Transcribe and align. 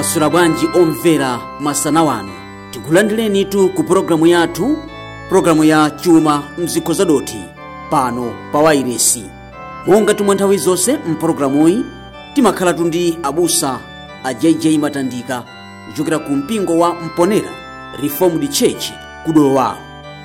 mwasula 0.00 0.30
bwanji 0.30 0.68
omvera 0.74 1.38
masana 1.60 2.02
wanu. 2.02 2.28
Tikulandirenitu 2.70 3.68
ku 3.68 3.82
pologalamu 3.82 4.26
yathu 4.26 4.76
pologalamu 5.28 5.64
ya 5.64 5.90
chuma 5.90 6.42
mzikho 6.58 6.92
zadoti 6.92 7.44
pano 7.90 8.32
pa 8.52 8.58
wairesi. 8.58 9.24
Monga 9.86 10.14
timwe 10.14 10.34
nthawi 10.34 10.58
zonse 10.58 10.98
mpologalamuyi 11.08 11.84
timakhalatu 12.34 12.84
ndi 12.84 13.18
abusa 13.22 13.78
a 14.24 14.34
jj 14.34 14.66
matandika 14.78 15.42
kuchokera 15.90 16.18
ku 16.18 16.32
mpingo 16.32 16.78
wa 16.78 16.94
mponera 16.94 17.50
reformed 18.02 18.50
church 18.50 18.90
kudowa. 19.24 19.76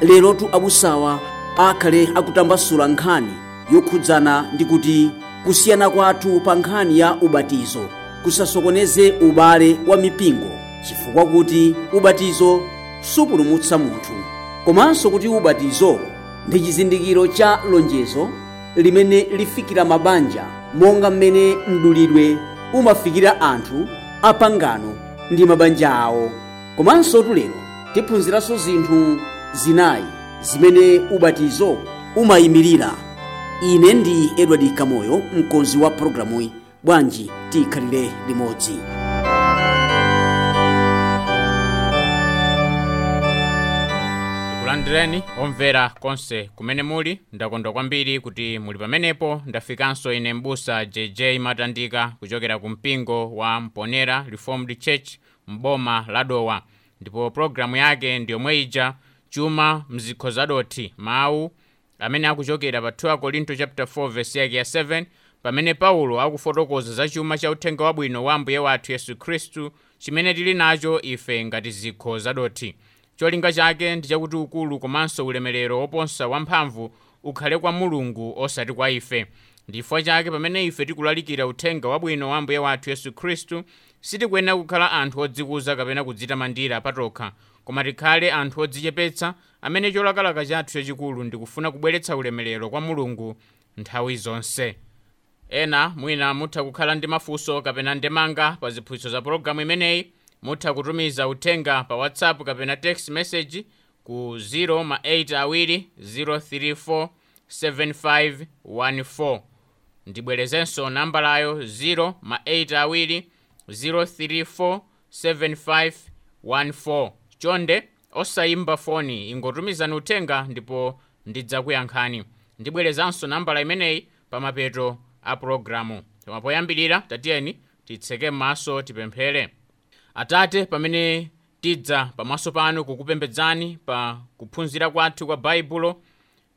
Lerotu 0.02 0.50
abusawa 0.52 1.20
akhale 1.58 2.10
akutambasula 2.16 2.88
nkhani 2.88 3.34
yokhudzana 3.72 4.46
ndi 4.54 4.66
kuti 4.66 5.12
kusiyana 5.46 5.90
kwathu 5.90 6.40
pa 6.40 6.56
nkhani 6.56 7.00
ya 7.00 7.16
ubatizo 7.22 7.86
kusasokoneze 8.26 9.12
ubale 9.22 9.78
wa 9.88 9.98
mipingo 9.98 10.48
chifukwa 10.88 11.26
kuti 11.26 11.76
ubatizo 11.94 12.62
supulumutsa 13.02 13.78
munthu. 13.78 14.14
Komanso 14.66 15.10
kuti 15.10 15.28
ubatizo 15.28 16.00
ndi 16.48 16.60
chizindikiro 16.60 17.28
cha 17.28 17.60
lonjezo 17.72 18.30
limene 18.76 19.22
lifikira 19.38 19.86
mabanja 19.86 20.44
monga 20.74 21.10
mmene 21.10 21.56
mdulidwe 21.68 22.38
umafikira 22.74 23.42
anthu 23.42 23.88
apangano 24.22 24.94
ndi 25.32 25.46
mabanja 25.46 25.94
awo. 25.96 26.32
Komanso 26.78 27.24
tulero 27.24 27.54
tiphunziranso 27.94 28.58
zinthu 28.58 29.18
zinayi 29.54 30.04
zimene 30.42 31.00
ubatizo 31.12 31.78
umayimirira. 32.16 32.92
Ine 33.64 33.94
ndi 33.94 34.32
edward 34.38 34.74
kamoyo 34.74 35.22
mkonzi 35.38 35.78
wa 35.78 35.90
pologalamuyi 35.90 36.52
bwanji 36.86 37.32
tikhalire 37.52 38.12
limodzi. 38.28 38.76
Kulandireni 44.62 45.24
omvera 45.42 45.90
konse 45.90 46.50
kumene 46.56 46.84
muli 46.84 47.20
ndakondwa 47.34 47.74
kwambiri 47.74 48.20
kuti 48.20 48.60
muli 48.60 48.80
pamenepo 48.80 49.42
ndafikanso 49.46 50.14
ine 50.14 50.34
mbusa 50.34 50.86
jj 50.86 51.22
matandika 51.40 52.08
kuchokera 52.20 52.60
ku 52.60 52.70
mpingo 52.70 53.36
wa 53.36 53.62
mponera 53.62 54.26
reformed 54.30 54.80
church 54.80 55.10
mboma 55.48 56.06
la 56.10 56.24
dowa 56.24 56.62
ndipo 57.02 57.32
pologalamu 57.32 57.76
yake 57.76 58.20
ndiyomwe 58.20 58.62
ija 58.62 58.94
chuma 59.30 59.86
mzikho 59.90 60.30
zadothi 60.32 60.94
mawu 60.98 61.52
amene 62.00 62.28
akuchokera 62.28 62.82
pa 62.82 62.90
2 62.90 63.18
korinto 63.18 63.56
chapter 63.56 63.86
4 63.86 64.10
verse 64.10 64.40
yake 64.40 64.56
ya 64.56 64.64
7 64.64 65.06
pamene 65.46 65.74
paulo 65.74 66.22
akufotokoza 66.22 66.94
za 66.94 67.10
chuma 67.10 67.38
cha 67.38 67.52
uthenga 67.52 67.84
wabwino 67.84 68.24
wa 68.24 68.34
ambuye 68.34 68.60
wathu 68.60 68.92
yesu 68.92 69.16
khristu 69.16 69.72
chimene 69.98 70.34
tili 70.34 70.54
nacho 70.54 71.02
ife 71.02 71.46
ngati 71.46 71.72
zikho 71.72 72.20
zadoti. 72.20 72.76
Cholinga 73.20 73.54
chake 73.54 73.96
ndi 73.96 74.08
chakuti 74.08 74.36
ukulu 74.36 74.80
komanso 74.80 75.26
ulemerero 75.26 75.80
woposa 75.80 76.28
wamphamvu 76.28 76.92
ukhale 77.24 77.58
kwa 77.58 77.72
mulungu 77.72 78.34
osati 78.42 78.74
kwa 78.74 78.90
ife. 78.92 79.26
Ndifukwa 79.68 80.04
chake 80.04 80.32
pamene 80.32 80.66
ife 80.66 80.86
tikulalikira 80.86 81.48
uthenga 81.48 81.88
wabwino 81.88 82.30
wa 82.30 82.38
ambuye 82.38 82.60
wathu 82.60 82.90
yesu 82.90 83.12
khristu 83.14 83.64
sitikuyenera 84.02 84.58
kukhala 84.58 84.92
anthu 84.92 85.20
odzikuza 85.20 85.76
kapena 85.76 86.04
kudzitamandira 86.04 86.82
patokha 86.82 87.32
koma 87.66 87.84
tikhale 87.84 88.32
anthu 88.32 88.62
odzichepetsa 88.62 89.34
amene 89.62 89.92
cholakalaka 89.92 90.46
chathu 90.46 90.74
chachikulu 90.74 91.24
ndikufuna 91.24 91.72
kubweretsa 91.72 92.18
ulemerero 92.18 92.70
kwa 92.70 92.82
mulungu 92.82 93.36
nthawi 93.78 94.18
zonse 94.18 94.76
ena 95.50 95.90
mwina 95.90 96.34
mutha 96.34 96.64
kukhala 96.64 96.96
ndi 96.96 97.08
mafunso 97.08 97.62
kapena 97.62 97.96
ndemanga 97.96 98.58
pa 98.62 98.70
ziphunzitso 98.70 99.10
za 99.10 99.22
pologalamu 99.22 99.62
imeneyi 99.62 100.12
mutha 100.42 100.74
kutumiza 100.74 101.28
uthenga 101.28 101.84
pa 101.84 101.96
whatsapp 101.96 102.44
kapena 102.44 102.78
text 102.78 103.10
message 103.10 103.66
ku 104.04 104.36
0 104.38 104.84
ma 104.84 104.96
8 104.98 105.36
awiri 105.38 105.90
034 106.02 107.10
7514 107.50 109.42
ndibwerezenso 110.06 110.90
nambalayo 110.90 111.62
0 111.64 112.14
ma 112.22 112.38
8 112.46 112.76
awiri 112.76 113.30
034 113.70 114.80
7514 115.12 117.12
chonde 117.38 117.84
osayimba 118.12 118.78
foni 118.78 119.30
ingotumizani 119.30 119.94
uthenga 119.94 120.42
ndipo 120.50 121.00
ndidzakuyankhani. 121.26 122.24
Ndibwerezanso 122.60 123.28
nambala 123.28 123.62
imeneyi 123.62 124.08
pa 124.30 124.40
mapeto 124.40 124.98
a 125.26 125.36
pologalamu 125.36 126.02
koma 126.26 126.42
poyambirira 126.42 127.02
tatiyeni 127.02 127.58
titseke 127.86 128.32
m'maso 128.32 128.82
tipemphere 128.82 129.50
atate 130.16 130.66
pamene 130.66 131.30
tidza 131.62 132.06
pamaso 132.18 132.52
panu 132.52 132.86
kukupembedzani 132.86 133.78
pa 133.86 134.22
kuphunzira 134.38 134.90
kwathu 134.90 135.26
kwa 135.26 135.38
baibulo 135.38 136.02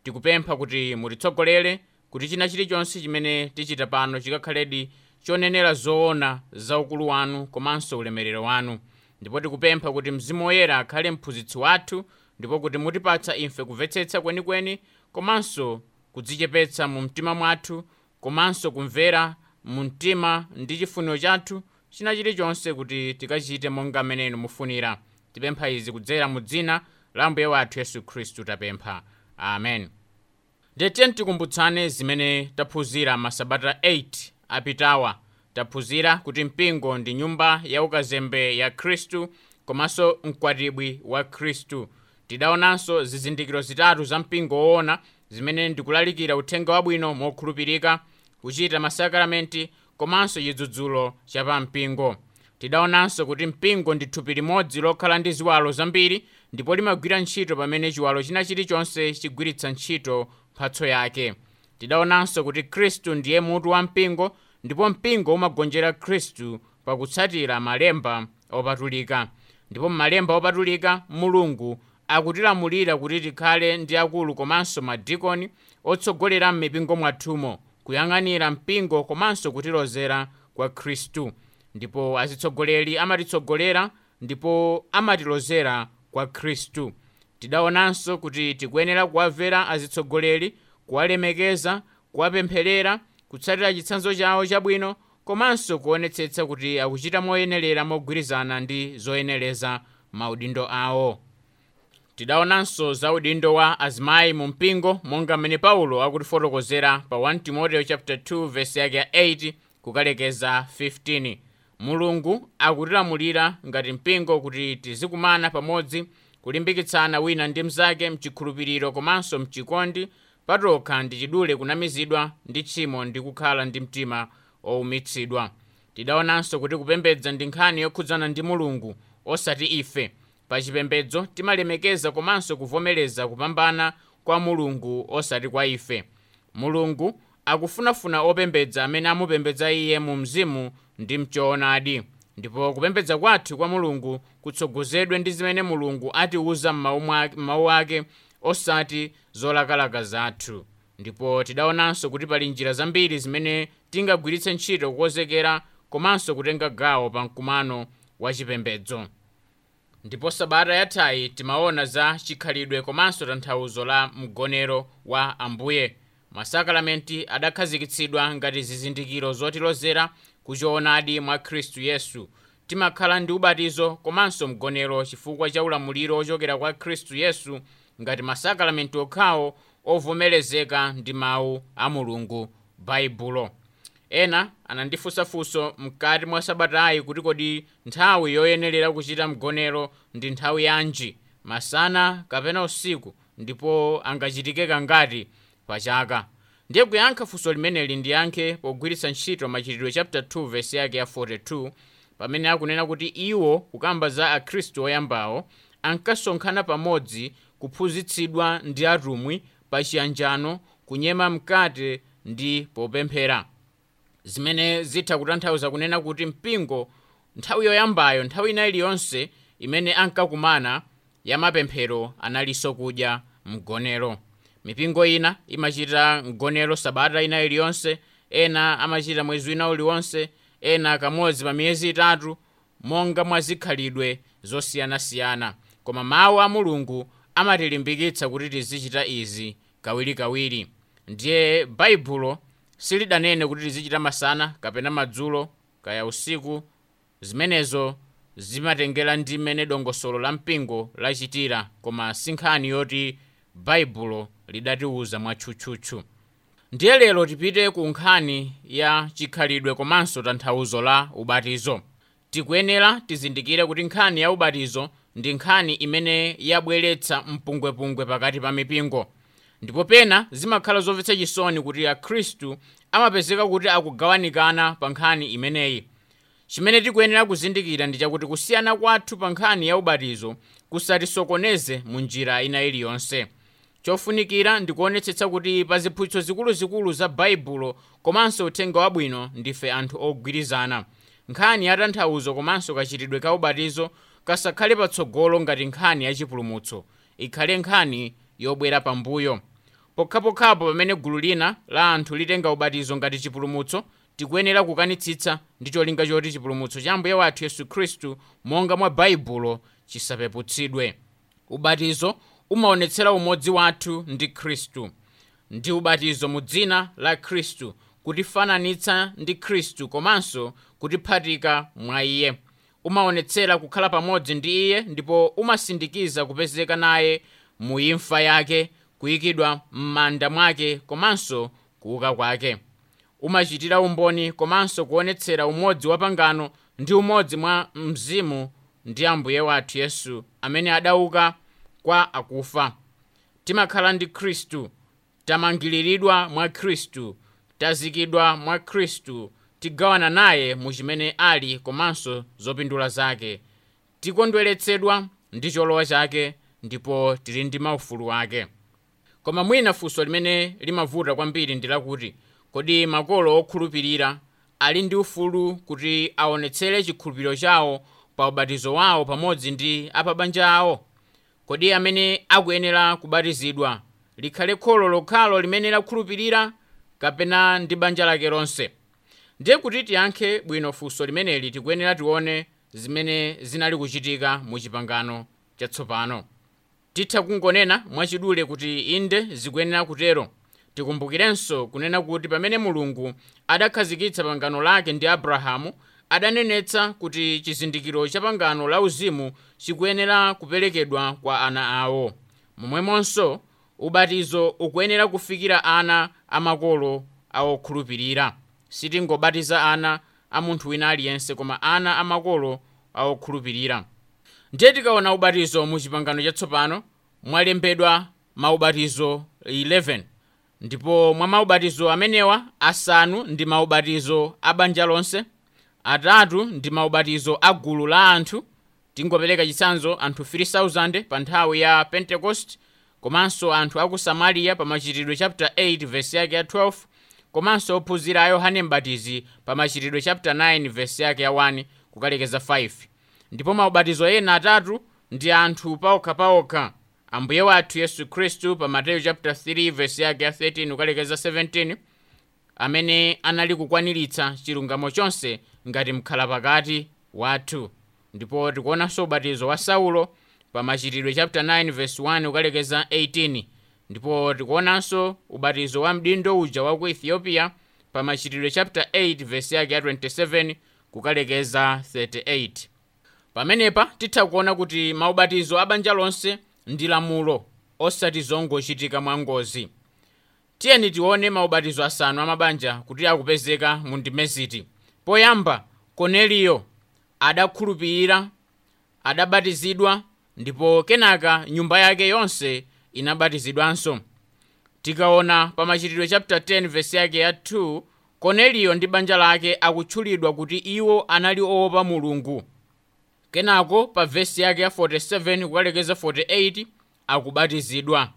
tikupempha 0.03 0.57
kuti 0.57 0.97
mutitsogolere 0.97 1.81
kuti 2.11 2.29
china 2.29 2.49
chilichonse 2.49 3.01
chimene 3.01 3.49
tichita 3.55 3.87
pano 3.87 4.21
chikakhaledi 4.21 4.91
chonenera 5.25 5.75
zoona 5.75 6.41
za 6.53 6.79
ukulu 6.79 7.07
wanu 7.09 7.47
komanso 7.47 7.99
ulemerero 7.99 8.43
wanu. 8.43 8.79
Ndipo 9.21 9.41
tikupempha 9.41 9.93
kuti 9.93 10.11
mzimu 10.11 10.47
woyera 10.47 10.79
akhale 10.79 11.11
mphunzitsi 11.11 11.59
wathu 11.59 12.05
ndipo 12.39 12.61
kuti 12.61 12.79
mutipatsa 12.79 13.37
ife 13.37 13.65
kumvetsetsa 13.65 14.21
kwenikweni 14.21 14.79
komanso 15.13 15.81
kudzichepetsa 16.13 16.89
mu 16.89 17.01
mtima 17.03 17.35
mwathu 17.35 17.85
komanso 18.21 18.71
kumvera 18.71 19.37
mu 19.65 19.85
mtima 19.85 20.47
ndi 20.57 20.79
chifuniro 20.79 21.19
chathu 21.19 21.63
china 21.91 22.17
chilichonse 22.17 22.75
kuti 22.75 23.15
tikachite 23.15 23.69
monga 23.69 24.03
mmene 24.03 24.27
inu 24.27 24.37
mufunira. 24.37 24.99
Tipempha 25.33 25.69
izi 25.71 25.93
kudzera 25.93 26.29
mu 26.29 26.41
dzina 26.41 26.81
la 27.15 27.25
ambuye 27.25 27.47
wathu 27.47 27.79
yesu 27.79 28.03
khristu 28.03 28.45
tapempha. 28.45 29.03
Amen. 29.37 29.89
Ndetiyeni 30.77 31.13
tikumbutsane 31.13 31.89
zimene 31.89 32.53
taphunzira 32.57 33.17
masabata 33.17 33.71
8 33.83 34.31
apitawa. 34.49 35.19
Taphunzira 35.55 36.17
kuti 36.17 36.45
mpingo 36.45 36.99
ndi 36.99 37.15
nyumba 37.15 37.61
ya 37.65 37.83
ukazembe 37.83 38.57
ya 38.57 38.71
khristu 38.71 39.29
komanso 39.65 40.19
mkwatibwi 40.25 41.01
wa 41.05 41.25
khristu. 41.25 41.89
Tidaonanso 42.27 43.05
zizindikiro 43.05 43.61
zitatu 43.63 44.05
za 44.05 44.19
mpingo 44.19 44.57
woona 44.57 44.99
zimene 45.31 45.69
ndikulalikira 45.69 46.37
uthenga 46.37 46.73
wabwino 46.73 47.15
mokhulupirika 47.15 48.01
kuchita 48.43 48.81
masakaramenti 48.81 49.69
komanso 49.97 50.41
chidzudzulo 50.41 51.15
chapampingo 51.27 52.17
tidaonanso 52.59 53.27
kuti 53.27 53.47
mpingo 53.47 53.95
ndi 53.95 54.07
thupi 54.07 54.35
limodzi 54.35 54.81
lokhala 54.81 55.19
ndi 55.19 55.33
ziwalo 55.33 55.73
zambiri 55.73 56.25
ndipo 56.53 56.77
limagwira 56.77 57.21
ntchito 57.21 57.57
pamene 57.57 57.93
chiwalo 57.93 58.23
china 58.23 58.45
chilichonse 58.45 59.15
chigwiritsa 59.15 59.71
ntchito 59.71 60.29
mphatso 60.55 60.87
yake. 60.87 61.35
Tidaonanso 61.79 62.45
kuti 62.45 62.63
khristu 62.63 63.15
ndiye 63.15 63.41
mutu 63.41 63.71
wa 63.71 63.83
mpingo 63.83 64.37
ndipo 64.65 64.89
mpingo 64.91 65.35
umagonjera 65.35 65.93
khristu 65.93 66.61
pakutsatira 66.85 67.61
malemba 67.61 68.27
opatulika. 68.51 69.29
Ndipo 69.71 69.89
m'malemba 69.89 70.35
opatulika 70.37 71.03
mulungu 71.09 71.81
akutilamulira 72.09 72.97
kuti 72.97 73.21
tikhale 73.21 73.77
ndi 73.77 73.97
akulu 73.97 74.35
komanso 74.35 74.83
madikoni 74.83 75.49
otsogolera 75.85 76.53
m'mipingo 76.53 76.97
mwathumo 76.97 77.59
kuyang'anira 77.85 78.51
mpingo 78.51 79.05
komanso 79.05 79.53
kutilozera 79.53 80.29
kwa 80.55 80.69
khristu. 80.69 81.33
Ndipo 81.75 82.19
azitsogoleri 82.19 82.99
amatitsogolera 82.99 83.91
ndipo 84.21 84.85
amatilozera 84.93 85.87
kwa 86.11 86.27
khristu. 86.27 86.93
Tidaonanso 87.39 88.19
kuti 88.19 88.55
tikuyenera 88.55 89.07
kuwamvera 89.07 89.69
azitsogoleri 89.69 90.55
kuwalemekeza 90.87 91.83
kuwapempherera 92.13 93.01
kutsatira 93.29 93.75
chitsanzo 93.75 94.15
chawo 94.15 94.47
chabwino 94.47 94.97
komanso 95.25 95.79
kuonetsetsa 95.79 96.47
kuti 96.47 96.81
akuchita 96.81 97.21
moyenerera 97.21 97.85
mogwirizana 97.85 98.61
ndi 98.61 98.99
zoyenereza 98.99 99.81
maudindo 100.13 100.69
awo 100.71 101.19
tidaonanso 102.23 102.95
za 102.95 103.13
udindo 103.13 103.55
wa 103.55 103.81
azimayi 103.81 104.33
mu 104.33 104.47
mpingo 104.49 105.01
monga 105.05 105.37
mmene 105.37 105.59
paulo 105.59 106.03
akutifotokozera 106.03 106.99
pa 106.99 107.17
1 107.17 107.39
timoteyo 107.39 107.85
chapter 107.85 108.17
2 108.17 108.47
verse 108.49 108.81
yake 108.81 108.97
ya 108.97 109.05
8 109.05 109.53
kukalekeza 109.83 110.67
15 110.81 111.39
mulungu 111.79 112.51
akutilamulira 112.59 113.57
ngati 113.67 113.93
mpingo 113.93 114.41
kuti 114.41 114.77
tizikumana 114.77 115.51
pamodzi 115.51 116.05
kulimbikitsana 116.43 117.21
wina 117.21 117.49
ndi 117.49 117.63
mnzake 117.63 118.11
mchikhulupiriro 118.11 118.93
komanso 118.93 119.39
mchikondi 119.39 120.09
patokha 120.47 121.03
ndi 121.03 121.17
chidule 121.19 121.57
kunamizidwa 121.57 122.33
ndi 122.47 122.63
tchimo 122.63 123.05
ndi 123.05 123.21
kukhala 123.21 123.65
ndi 123.65 123.81
mtima 123.81 124.29
owumitsidwa 124.65 125.51
tidaonanso 125.95 126.61
kuti 126.61 126.77
kupembedza 126.77 127.33
ndi 127.33 127.47
nkhani 127.47 127.81
yokhudzana 127.81 128.29
ndi 128.29 128.43
mulungu 128.43 128.95
osati 129.27 129.67
ife 129.67 130.11
pa 130.49 130.63
chipembedzo 130.63 131.27
timalemekeza 131.35 132.11
komanso 132.13 132.57
kuvomereza 132.57 133.29
kupambana 133.29 133.93
kwa 134.25 134.41
mulungu 134.41 135.05
osati 135.09 135.49
kwa 135.49 135.67
ife. 135.67 136.05
Mulungu 136.55 137.21
akufunafuna 137.45 138.23
opembedza 138.23 138.85
amene 138.85 139.09
amupembedza 139.09 139.73
iye 139.73 139.99
mu 139.99 140.17
mzimu 140.17 140.71
ndi 140.99 141.19
mchoonadi. 141.19 142.03
Ndipo 142.37 142.73
kupembedza 142.73 143.19
kwathu 143.19 143.57
kwa 143.57 143.69
mulungu 143.69 144.21
kutsogozedwe 144.43 145.19
ndi 145.19 145.31
zimene 145.31 145.63
mulungu 145.63 146.11
atiwuza 146.15 146.73
m'mawu 146.73 147.71
ake 147.71 148.03
osati 148.43 149.13
zolakalaka 149.33 150.03
zathu. 150.03 150.67
Ndipo 150.99 151.45
tidaonanso 151.45 152.11
kuti 152.11 152.27
pali 152.27 152.49
njira 152.49 152.73
zambiri 152.73 153.19
zimene 153.19 153.69
tingagwiritse 153.91 154.55
ntchito 154.55 154.91
kukonzekera 154.93 155.61
komanso 155.91 156.35
kutenga 156.35 156.71
gawo 156.71 157.11
pa 157.11 157.25
mkumano 157.25 157.87
wa 158.21 158.35
chipembedzo 158.35 159.07
ndipo 160.05 160.31
sabata 160.31 160.75
yathayi 160.75 161.29
timaona 161.29 161.85
za 161.85 162.19
chikhalidwe 162.25 162.83
komanso 162.83 163.27
tanthauzo 163.27 163.85
la 163.85 164.09
mgonero 164.09 164.91
wa 165.07 165.39
ambuye. 165.41 165.97
Masakalamenti 166.33 167.25
adakhazikitsidwa 167.29 168.35
ngati 168.35 168.63
zizindikiro 168.63 169.33
zotilozera 169.33 170.09
kuchoonadi 170.45 171.21
mwa 171.21 171.39
khristu 171.39 171.81
yesu. 171.81 172.29
Timakhala 172.67 173.21
ndi 173.21 173.33
ubatizo 173.33 173.97
komanso 173.97 174.49
mgonero 174.49 175.05
chifukwa 175.05 175.51
cha 175.51 175.63
ulamuliro 175.63 176.17
ochokera 176.17 176.57
kwa 176.59 176.73
khristu 176.73 177.17
yesu 177.17 177.61
ngati 178.03 178.23
masakalamenti 178.23 178.99
okhawo 178.99 179.59
ovomerezeka 179.85 180.93
ndi 180.93 181.13
mawu 181.13 181.63
a 181.77 181.89
mulungu 181.91 182.49
baibulo 182.79 183.51
ena 184.11 184.51
anandifunsafunso 184.69 185.75
mkati 185.79 186.27
mwa 186.27 186.43
sabatayi 186.43 187.03
kuti 187.03 187.21
kodi 187.21 187.67
nthawi 187.87 188.35
yoyenerera 188.35 188.93
kuchita 188.93 189.29
mgonero 189.29 189.91
ndi 190.15 190.31
nthawi 190.31 190.65
yanji. 190.65 191.17
Masana 191.45 192.25
kapena 192.29 192.63
usiku 192.63 193.15
ndipo 193.39 194.01
angachitike 194.05 194.67
kangati 194.67 195.27
pa 195.67 195.81
chaka. 195.81 196.27
Ndiye 196.71 196.85
kuyankha 196.85 197.27
funso 197.27 197.53
limeneli 197.53 197.97
ndiyankhe 197.97 198.55
pogwiritsa 198.57 199.11
ntchito 199.11 199.49
machitidwe 199.49 199.93
chapter 199.93 200.21
2 200.23 200.47
verse 200.49 200.77
yake 200.77 200.97
ya 200.97 201.05
42 201.05 201.73
pamene 202.19 202.49
akunena 202.49 202.87
kuti 202.87 203.07
iwo 203.07 203.59
kukamba 203.61 204.09
za 204.09 204.31
akhristu 204.33 204.83
oyambawo 204.83 205.49
ankasonkhana 205.83 206.63
pamodzi 206.63 207.33
kuphunzitsidwa 207.59 208.59
ndi 208.65 208.87
atumwi 208.87 209.43
pa 209.71 209.85
chiyanjano 209.85 210.61
kunyema 210.87 211.31
mkate 211.31 212.03
ndi 212.25 212.69
popemphera 212.75 213.45
zimene 214.29 214.83
zitha 214.85 215.19
kutanthauza 215.19 215.71
kunena 215.71 216.01
kuti 216.01 216.27
mpingo 216.27 216.89
nthawi 217.37 217.67
yoyambayo 217.67 218.25
nthawi 218.25 218.51
ina 218.51 218.67
iliyonse 218.67 219.31
imene 219.59 219.95
ankakumana 219.95 220.83
ya 221.25 221.39
mapemphero 221.39 222.15
analinso 222.21 222.75
kudya 222.75 223.21
mgonero. 223.45 224.19
Mipingo 224.65 225.07
ina 225.07 225.37
imachita 225.47 226.23
mgonero 226.23 226.77
sabata 226.77 227.23
ina 227.23 227.43
iliyonse 227.43 227.99
ena 228.31 228.79
amachita 228.79 229.25
mwezi 229.25 229.51
wina 229.51 229.69
uliwonse 229.69 230.29
ena 230.61 230.99
kamodzi 230.99 231.45
pa 231.45 231.53
miyezi 231.53 231.89
itatu 231.89 232.37
monga 232.81 233.25
mwazikhalidwe 233.25 234.21
zosiyanasiyana. 234.43 235.55
Koma 235.85 236.05
mawu 236.05 236.41
a 236.41 236.49
mulungu 236.49 237.11
amatilimbikitsa 237.35 238.29
kuti 238.29 238.51
tizichita 238.51 239.07
izi 239.07 239.57
kawirikawiri. 239.83 240.67
Ndiye 241.09 241.67
baibulo 241.67 242.39
silidanene 242.79 243.47
kuti 243.47 243.63
tizichita 243.63 243.99
masana 243.99 244.55
kapena 244.61 244.91
madzulo 244.91 245.49
kaya 245.83 246.07
usiku 246.07 246.63
zimenezo 247.21 247.97
zimatengera 248.37 249.17
ndi 249.17 249.39
mmene 249.39 249.67
dongosolo 249.67 250.19
la 250.19 250.33
mpingo 250.33 250.91
lachitira 250.95 251.71
koma 251.83 252.15
si 252.15 252.33
nkhani 252.33 252.69
yoti 252.69 253.19
baibulo 253.55 254.29
lidatiwuza 254.49 255.19
mwatchutchutchu 255.19 256.03
ndiye 256.73 256.99
lero 256.99 257.27
tipite 257.27 257.71
ku 257.71 257.87
nkhani 257.89 258.53
ya 258.65 259.11
chikhalidwe 259.15 259.75
komanso 259.75 260.23
tanthauzo 260.23 260.83
la 260.83 261.11
ubatizo. 261.15 261.81
Tikuyenera 262.31 263.01
tizindikire 263.01 263.67
kuti 263.67 263.83
nkhani 263.85 264.21
ya 264.21 264.31
ubatizo 264.31 264.91
ndi 265.17 265.33
nkhani 265.35 265.75
imene 265.75 266.37
yabweretsa 266.39 267.23
mpungwepungwe 267.23 268.07
pakati 268.07 268.41
pa 268.41 268.53
mipingo 268.53 269.07
ndipo 269.63 269.85
pena 269.85 270.27
zimakhala 270.31 270.81
zomvetsa 270.81 271.17
chisoni 271.17 271.61
kuti 271.63 271.87
akhristu 271.87 272.57
amapezeka 272.93 273.47
kuti 273.47 273.69
akugawanikana 273.69 274.75
pa 274.81 274.89
nkhani 274.89 275.27
imeneyi. 275.33 275.85
Chimene 276.47 276.81
tikuyenera 276.81 277.25
kuzindikira 277.25 277.87
ndi 277.87 277.99
chakuti 277.99 278.27
kusiyana 278.27 278.77
kwathu 278.77 279.17
pa 279.17 279.31
nkhani 279.31 279.69
ya 279.69 279.77
ubatizo 279.77 280.37
kusatisokoneze 280.71 281.83
mu 281.87 282.01
njira 282.01 282.43
ina 282.43 282.63
iliyonse. 282.63 283.27
Chofunikira 283.83 284.61
ndikuonetsetsa 284.61 285.29
kuti 285.29 285.65
pa 285.65 285.79
ziphunzitso 285.79 286.21
zikuluzikulu 286.21 286.93
za 286.93 287.09
baibulo 287.09 287.77
komanso 288.03 288.45
uthenga 288.45 288.81
wabwino 288.81 289.31
ndife 289.35 289.73
anthu 289.73 290.03
ogwirizana. 290.03 290.85
Nkhani 291.29 291.67
ya 291.67 291.77
tanthauzo 291.77 292.35
komanso 292.35 292.75
kachitidwe 292.75 293.21
ka 293.21 293.35
ubatizo 293.35 293.91
kasakhale 294.25 294.77
patsogolo 294.77 295.41
ngati 295.41 295.65
nkhani 295.67 296.05
ya 296.05 296.15
chipulumutso. 296.15 296.85
Ikhale 297.19 297.59
nkhani 297.59 298.15
yobwera 298.39 298.81
pambuyo 298.81 299.41
pokhapokhapo 299.97 300.67
pamene 300.67 300.95
gulu 300.95 301.19
lina 301.19 301.57
la 301.69 301.93
anthu 301.95 302.17
litenga 302.17 302.51
ubatizo 302.51 302.97
ngati 302.97 303.19
chipulumutso 303.19 303.85
tikuyenera 304.17 304.65
kukanitsitsa 304.65 305.39
ndi 305.61 305.71
cholinga 305.71 306.07
choti 306.07 306.33
chipulumutso 306.33 306.81
cha 306.81 306.93
ambuye 306.93 307.15
wathu 307.15 307.45
yesu 307.45 307.67
khristu 307.67 308.17
monga 308.45 308.77
mwa 308.77 308.91
baibulo 308.91 309.61
chisapeputsidwe. 309.87 310.95
Ubatizo 311.49 312.15
umaonetsera 312.51 313.13
umodzi 313.13 313.51
wathu 313.51 314.05
ndi 314.07 314.29
khristu. 314.29 314.91
Ndi 315.51 315.73
ubatizo 315.73 316.29
mu 316.29 316.41
dzina 316.41 316.91
la 316.97 317.17
khristu 317.17 317.75
kutifananitsa 318.03 319.13
ndi 319.17 319.35
khristu 319.35 319.89
komanso 319.89 320.53
kutiphatika 320.79 321.69
mwa 321.77 322.05
iye. 322.05 322.35
Umaonetsera 322.85 323.59
kukhala 323.59 323.89
pamodzi 323.89 324.35
ndi 324.35 324.67
iye 324.67 324.81
ndipo 324.81 325.27
umasindikiza 325.27 326.25
kupezeka 326.27 326.77
naye 326.77 327.23
mu 327.59 327.81
imfa 327.81 328.21
yake 328.21 328.71
kuyikidwa 328.99 329.61
m'manda 329.73 330.31
mwake 330.31 330.77
komanso 330.77 331.51
kuuka 331.81 332.15
kwake. 332.15 332.57
Umachitira 333.21 333.81
umboni 333.81 334.33
komanso 334.33 334.87
kuonetsera 334.87 335.47
umodzi 335.47 335.89
wa 335.89 335.99
pangano 335.99 336.51
ndi 336.79 336.95
umodzi 336.95 337.37
mwa 337.37 337.69
mzimu 337.75 338.51
ndi 338.85 339.07
ambuye 339.07 339.41
wathu 339.41 339.79
yesu. 339.79 340.25
Amene 340.43 340.73
adauka 340.73 341.35
kwa 341.83 342.15
akufa. 342.15 342.73
Timakhala 343.45 343.93
ndi 343.93 344.07
khristu 344.07 344.71
tamangiriridwa 345.25 346.29
mwa 346.29 346.49
khristu 346.49 347.17
tazikidwa 347.59 348.37
mwa 348.37 348.59
khristu 348.59 349.33
tigawana 349.61 350.11
naye 350.11 350.55
mu 350.55 350.73
chimene 350.73 351.11
ali 351.19 351.59
komanso 351.59 352.25
zopindula 352.39 352.89
zake. 352.89 353.41
Tikondweretsedwa 354.01 355.09
ndi 355.33 355.53
cholowa 355.53 355.87
chake 355.87 356.35
ndipo 356.63 357.17
tili 357.23 357.45
ndi 357.45 357.59
maufulu 357.59 358.13
ake. 358.13 358.47
Koma 359.23 359.45
mwina 359.45 359.73
funso 359.73 360.05
limene 360.05 360.57
limavuta 360.61 361.15
kwambiri 361.15 361.55
ndi 361.55 361.67
lakuti 361.67 362.15
kodi 362.53 362.87
makolo 362.87 363.37
okhulupirira 363.39 364.19
ali 364.59 364.83
ndi 364.83 364.97
ufulu 364.97 365.57
kuti 365.57 366.13
aonetsere 366.17 366.83
chikhulupiriro 366.85 367.37
chawo 367.37 367.81
pa 368.17 368.29
ubatizo 368.29 368.75
wawo 368.75 369.05
pamodzi 369.05 369.51
ndi 369.51 369.91
apabanja 369.95 370.49
awo? 370.51 370.85
Kodi 371.47 371.73
amene 371.73 372.25
akuyenera 372.29 372.97
kubatizidwa 372.97 373.83
likhale 374.17 374.57
kholo 374.57 374.89
lokhalo 374.89 375.41
limene 375.41 375.71
lakhulupirira 375.71 376.53
kapena 376.99 377.59
ndi 377.59 377.77
banja 377.77 378.05
lake 378.07 378.31
lonse? 378.31 378.71
Ndiye 379.41 379.59
kuti 379.59 379.85
tiyankhe 379.85 380.41
bwino 380.41 380.73
funso 380.73 381.07
limeneli 381.07 381.51
tikuyenera 381.51 381.95
tione 381.95 382.47
zimene 382.73 383.37
zinali 383.43 383.77
kuchitika 383.77 384.39
mu 384.39 384.61
chipangano 384.61 385.27
chatsopano 385.57 386.25
titha 386.99 387.23
kungonena 387.23 387.83
mwachidule 387.91 388.45
kuti 388.45 388.81
inde 388.81 389.21
zikuyenera 389.21 389.85
kutero. 389.85 390.29
Tikumbukirenso 390.75 391.67
kunena 391.67 392.03
kuti 392.03 392.29
pamene 392.29 392.59
mulungu 392.59 393.13
adakhazikitsa 393.49 394.25
pangano 394.25 394.63
lake 394.63 394.93
ndi 394.93 395.07
abrahamu 395.07 395.73
adanenetsa 396.11 396.93
kuti 396.93 397.41
chizindikiro 397.41 398.09
cha 398.09 398.21
pangano 398.21 398.69
la 398.69 398.81
uzimu 398.81 399.33
chikuyenera 399.57 400.35
kuperekedwa 400.35 401.13
kwa 401.15 401.41
ana 401.41 401.69
awo. 401.69 402.13
Momwemonso 402.57 403.41
ubatizo 403.79 404.49
ukuyenera 404.49 405.09
kufikira 405.09 405.65
ana 405.65 406.09
amakolo 406.29 407.05
awokhulupirira. 407.33 408.37
Sitingobatiza 408.69 409.63
ana 409.65 410.01
a 410.31 410.41
munthu 410.41 410.69
wina 410.69 410.89
aliyense 410.89 411.35
koma 411.35 411.63
ana 411.63 411.97
amakolo 411.99 412.61
awokhulupirira 412.95 413.85
ndiye 414.53 414.73
tikaona 414.73 415.13
ubatizo 415.15 415.67
mu 415.67 415.81
chipangano 415.81 416.23
chatsopano 416.23 416.83
mwalembedwa 417.23 418.07
maubatizo 418.37 419.25
11 419.45 420.03
ndipo 420.61 421.15
mwa 421.15 421.27
maubatizo 421.27 421.91
amenewa 421.91 422.45
asanu 422.61 423.25
ndi 423.25 423.47
maubatizo 423.47 424.37
a 424.43 424.55
banja 424.55 424.87
lonse 424.87 425.25
atatu 425.85 426.45
ndi 426.45 426.71
maubatizo 426.71 427.39
a 427.41 427.53
gulu 427.53 427.87
la 427.87 428.11
anthu 428.11 428.45
tingopereka 428.95 429.47
chitsanzo 429.47 429.95
anthu 430.01 430.23
3000 430.23 431.05
pa 431.05 431.19
nthawi 431.19 431.61
ya 431.61 431.85
pentecost 431.85 432.59
komanso 433.01 433.55
anthu 433.55 433.81
aku 433.81 433.99
samariya 433.99 434.57
pa 434.57 434.65
machitidwe 434.65 435.17
chapter 435.17 435.51
8 435.57 435.87
verse 435.87 436.17
yake 436.17 436.35
ya 436.35 436.43
12 436.43 436.73
komanso 437.33 437.77
ophunzira 437.77 438.23
a 438.25 438.29
yohane 438.29 438.63
mbatizi 438.63 439.25
pa 439.45 439.55
machitidwe 439.55 440.03
chapter 440.03 440.33
9 440.35 440.69
verse 440.69 441.03
yake 441.03 441.23
ya 441.23 441.31
1 441.31 441.65
kukalekeza 441.91 442.39
5 442.39 442.71
ndipo 443.33 443.55
maubatizo 443.55 444.09
ena 444.09 444.35
atatu 444.35 444.81
ndi 445.11 445.33
anthu 445.33 445.77
paokhapaokha 445.77 446.73
ambuye 447.11 447.43
wathu 447.43 447.79
yesu 447.79 448.07
khristu 448.07 448.57
pa 448.57 448.69
mateyu 448.69 449.01
chapter 449.01 449.33
3 449.33 449.71
verse 449.73 450.03
yake 450.03 450.25
ya 450.25 450.31
13 450.31 450.71
kukalekeza 450.71 451.15
17 451.15 451.77
amene 452.57 453.19
anali 453.23 453.57
kukwaniritsa 453.57 454.37
chilungamo 454.45 454.91
chonse 454.91 455.41
ngati 455.69 455.93
mkhala 455.93 456.27
pakati 456.27 456.89
wathu. 457.15 457.71
Ndipo 458.15 458.53
tikuonanso 458.53 459.05
ubatizo 459.05 459.47
wa 459.49 459.57
saulo 459.57 460.09
pa 460.53 460.63
machitidwe 460.63 461.15
chapter 461.15 461.43
9 461.43 461.71
verse 461.73 462.03
1 462.03 462.27
kukalekeza 462.27 462.87
18 462.91 463.45
ndipo 463.91 464.35
tikuonanso 464.35 465.17
ubatizo 465.29 465.81
wa 465.81 465.95
mdindo 465.95 466.39
uja 466.39 466.63
wa 466.63 466.79
ku 466.79 466.89
ethiopia 466.89 467.51
pa 467.93 468.03
machitidwe 468.03 468.51
chapter 468.51 468.87
8 468.93 469.25
verse 469.25 469.57
yake 469.57 469.75
ya 469.75 469.81
27 469.81 470.57
kukalekeza 470.91 471.83
38 471.95 472.51
pamenepa 473.39 473.87
titha 473.99 474.27
kuona 474.27 474.55
kuti 474.55 474.95
maubatizo 474.95 475.61
a 475.61 475.67
banja 475.67 475.93
lonse 475.93 476.39
ndi 476.67 476.87
lamulo 476.89 477.45
osati 477.79 478.21
zongochitika 478.23 479.01
mwangozi 479.01 479.69
tiyeni 480.59 480.91
tione 480.91 481.31
maubatizo 481.31 481.85
asanu 481.85 482.21
amabanja 482.21 482.75
kuti 482.75 483.07
akupezeka 483.07 483.77
mu 483.77 483.97
ndimeziti 483.97 484.67
poyamba 485.05 485.65
korneliyo 485.95 486.63
adakhulupirira 487.21 488.29
adabatizidwa 489.05 490.03
ndipo 490.37 490.83
kenaka 490.83 491.45
nyumba 491.51 491.79
yake 491.79 492.09
yonse 492.09 492.65
inabatizidwanso. 492.93 493.99
Tikaona 494.83 495.47
pa 495.57 495.67
machitidwe 495.67 496.09
chapter 496.09 496.39
10 496.39 496.69
verse 496.69 496.97
yake 496.97 497.19
ya 497.19 497.31
2 497.33 497.83
korneliyo 498.19 498.75
ndi 498.75 498.87
banja 498.87 499.17
lake 499.17 499.57
akutchulidwa 499.61 500.33
kuti 500.33 500.59
iwo 500.59 501.05
anali 501.09 501.41
oopa 501.41 501.85
mulungu 501.85 502.43
kenako 503.33 503.87
pa 503.87 504.07
vesi 504.07 504.43
yake 504.43 504.63
ya 504.63 504.69
47 504.69 505.47
kukalekeza 505.47 505.93
48 505.95 506.67
akubatizidwa. 507.07 508.09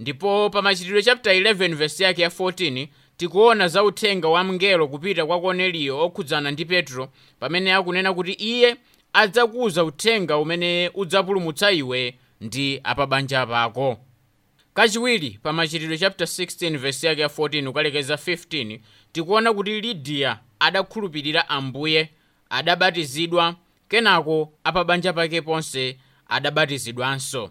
Ndipo 0.00 0.50
pa 0.50 0.62
machitidwe 0.62 1.02
chapter 1.02 1.32
11 1.42 1.74
vesi 1.74 2.02
yake 2.02 2.22
ya 2.22 2.28
14 2.28 2.88
tikuona 3.16 3.68
za 3.68 3.84
uthenga 3.84 4.28
wa 4.28 4.44
mngelo 4.44 4.88
kupita 4.88 5.26
kwa 5.26 5.40
korneliyo 5.40 6.00
okhudzana 6.00 6.50
ndi 6.50 6.64
petro 6.64 7.08
pamene 7.40 7.72
akunena 7.74 8.14
kuti 8.14 8.32
iye 8.32 8.76
adzakuza 9.12 9.84
uthenga 9.84 10.38
umene 10.38 10.90
udzapulumutsa 10.94 11.72
iwe 11.72 12.14
ndi 12.40 12.80
apabanja 12.84 13.46
pako. 13.46 13.98
Kachiwiri 14.74 15.38
pa 15.42 15.52
machitidwe 15.52 15.98
chapter 15.98 16.26
16 16.26 16.78
vesi 16.78 17.06
yake 17.06 17.20
ya 17.20 17.28
14 17.28 17.66
kukalekeza 17.66 18.14
15 18.14 18.80
tikuona 19.12 19.52
kuti 19.52 19.80
lidiya 19.80 20.38
adakhulupirira 20.60 21.48
ambuye 21.48 22.08
adabatizidwa 22.50 23.54
kenako 23.88 24.52
apabanja 24.64 25.12
pake 25.12 25.42
ponse 25.42 25.96
adabatizidwanso. 26.28 27.50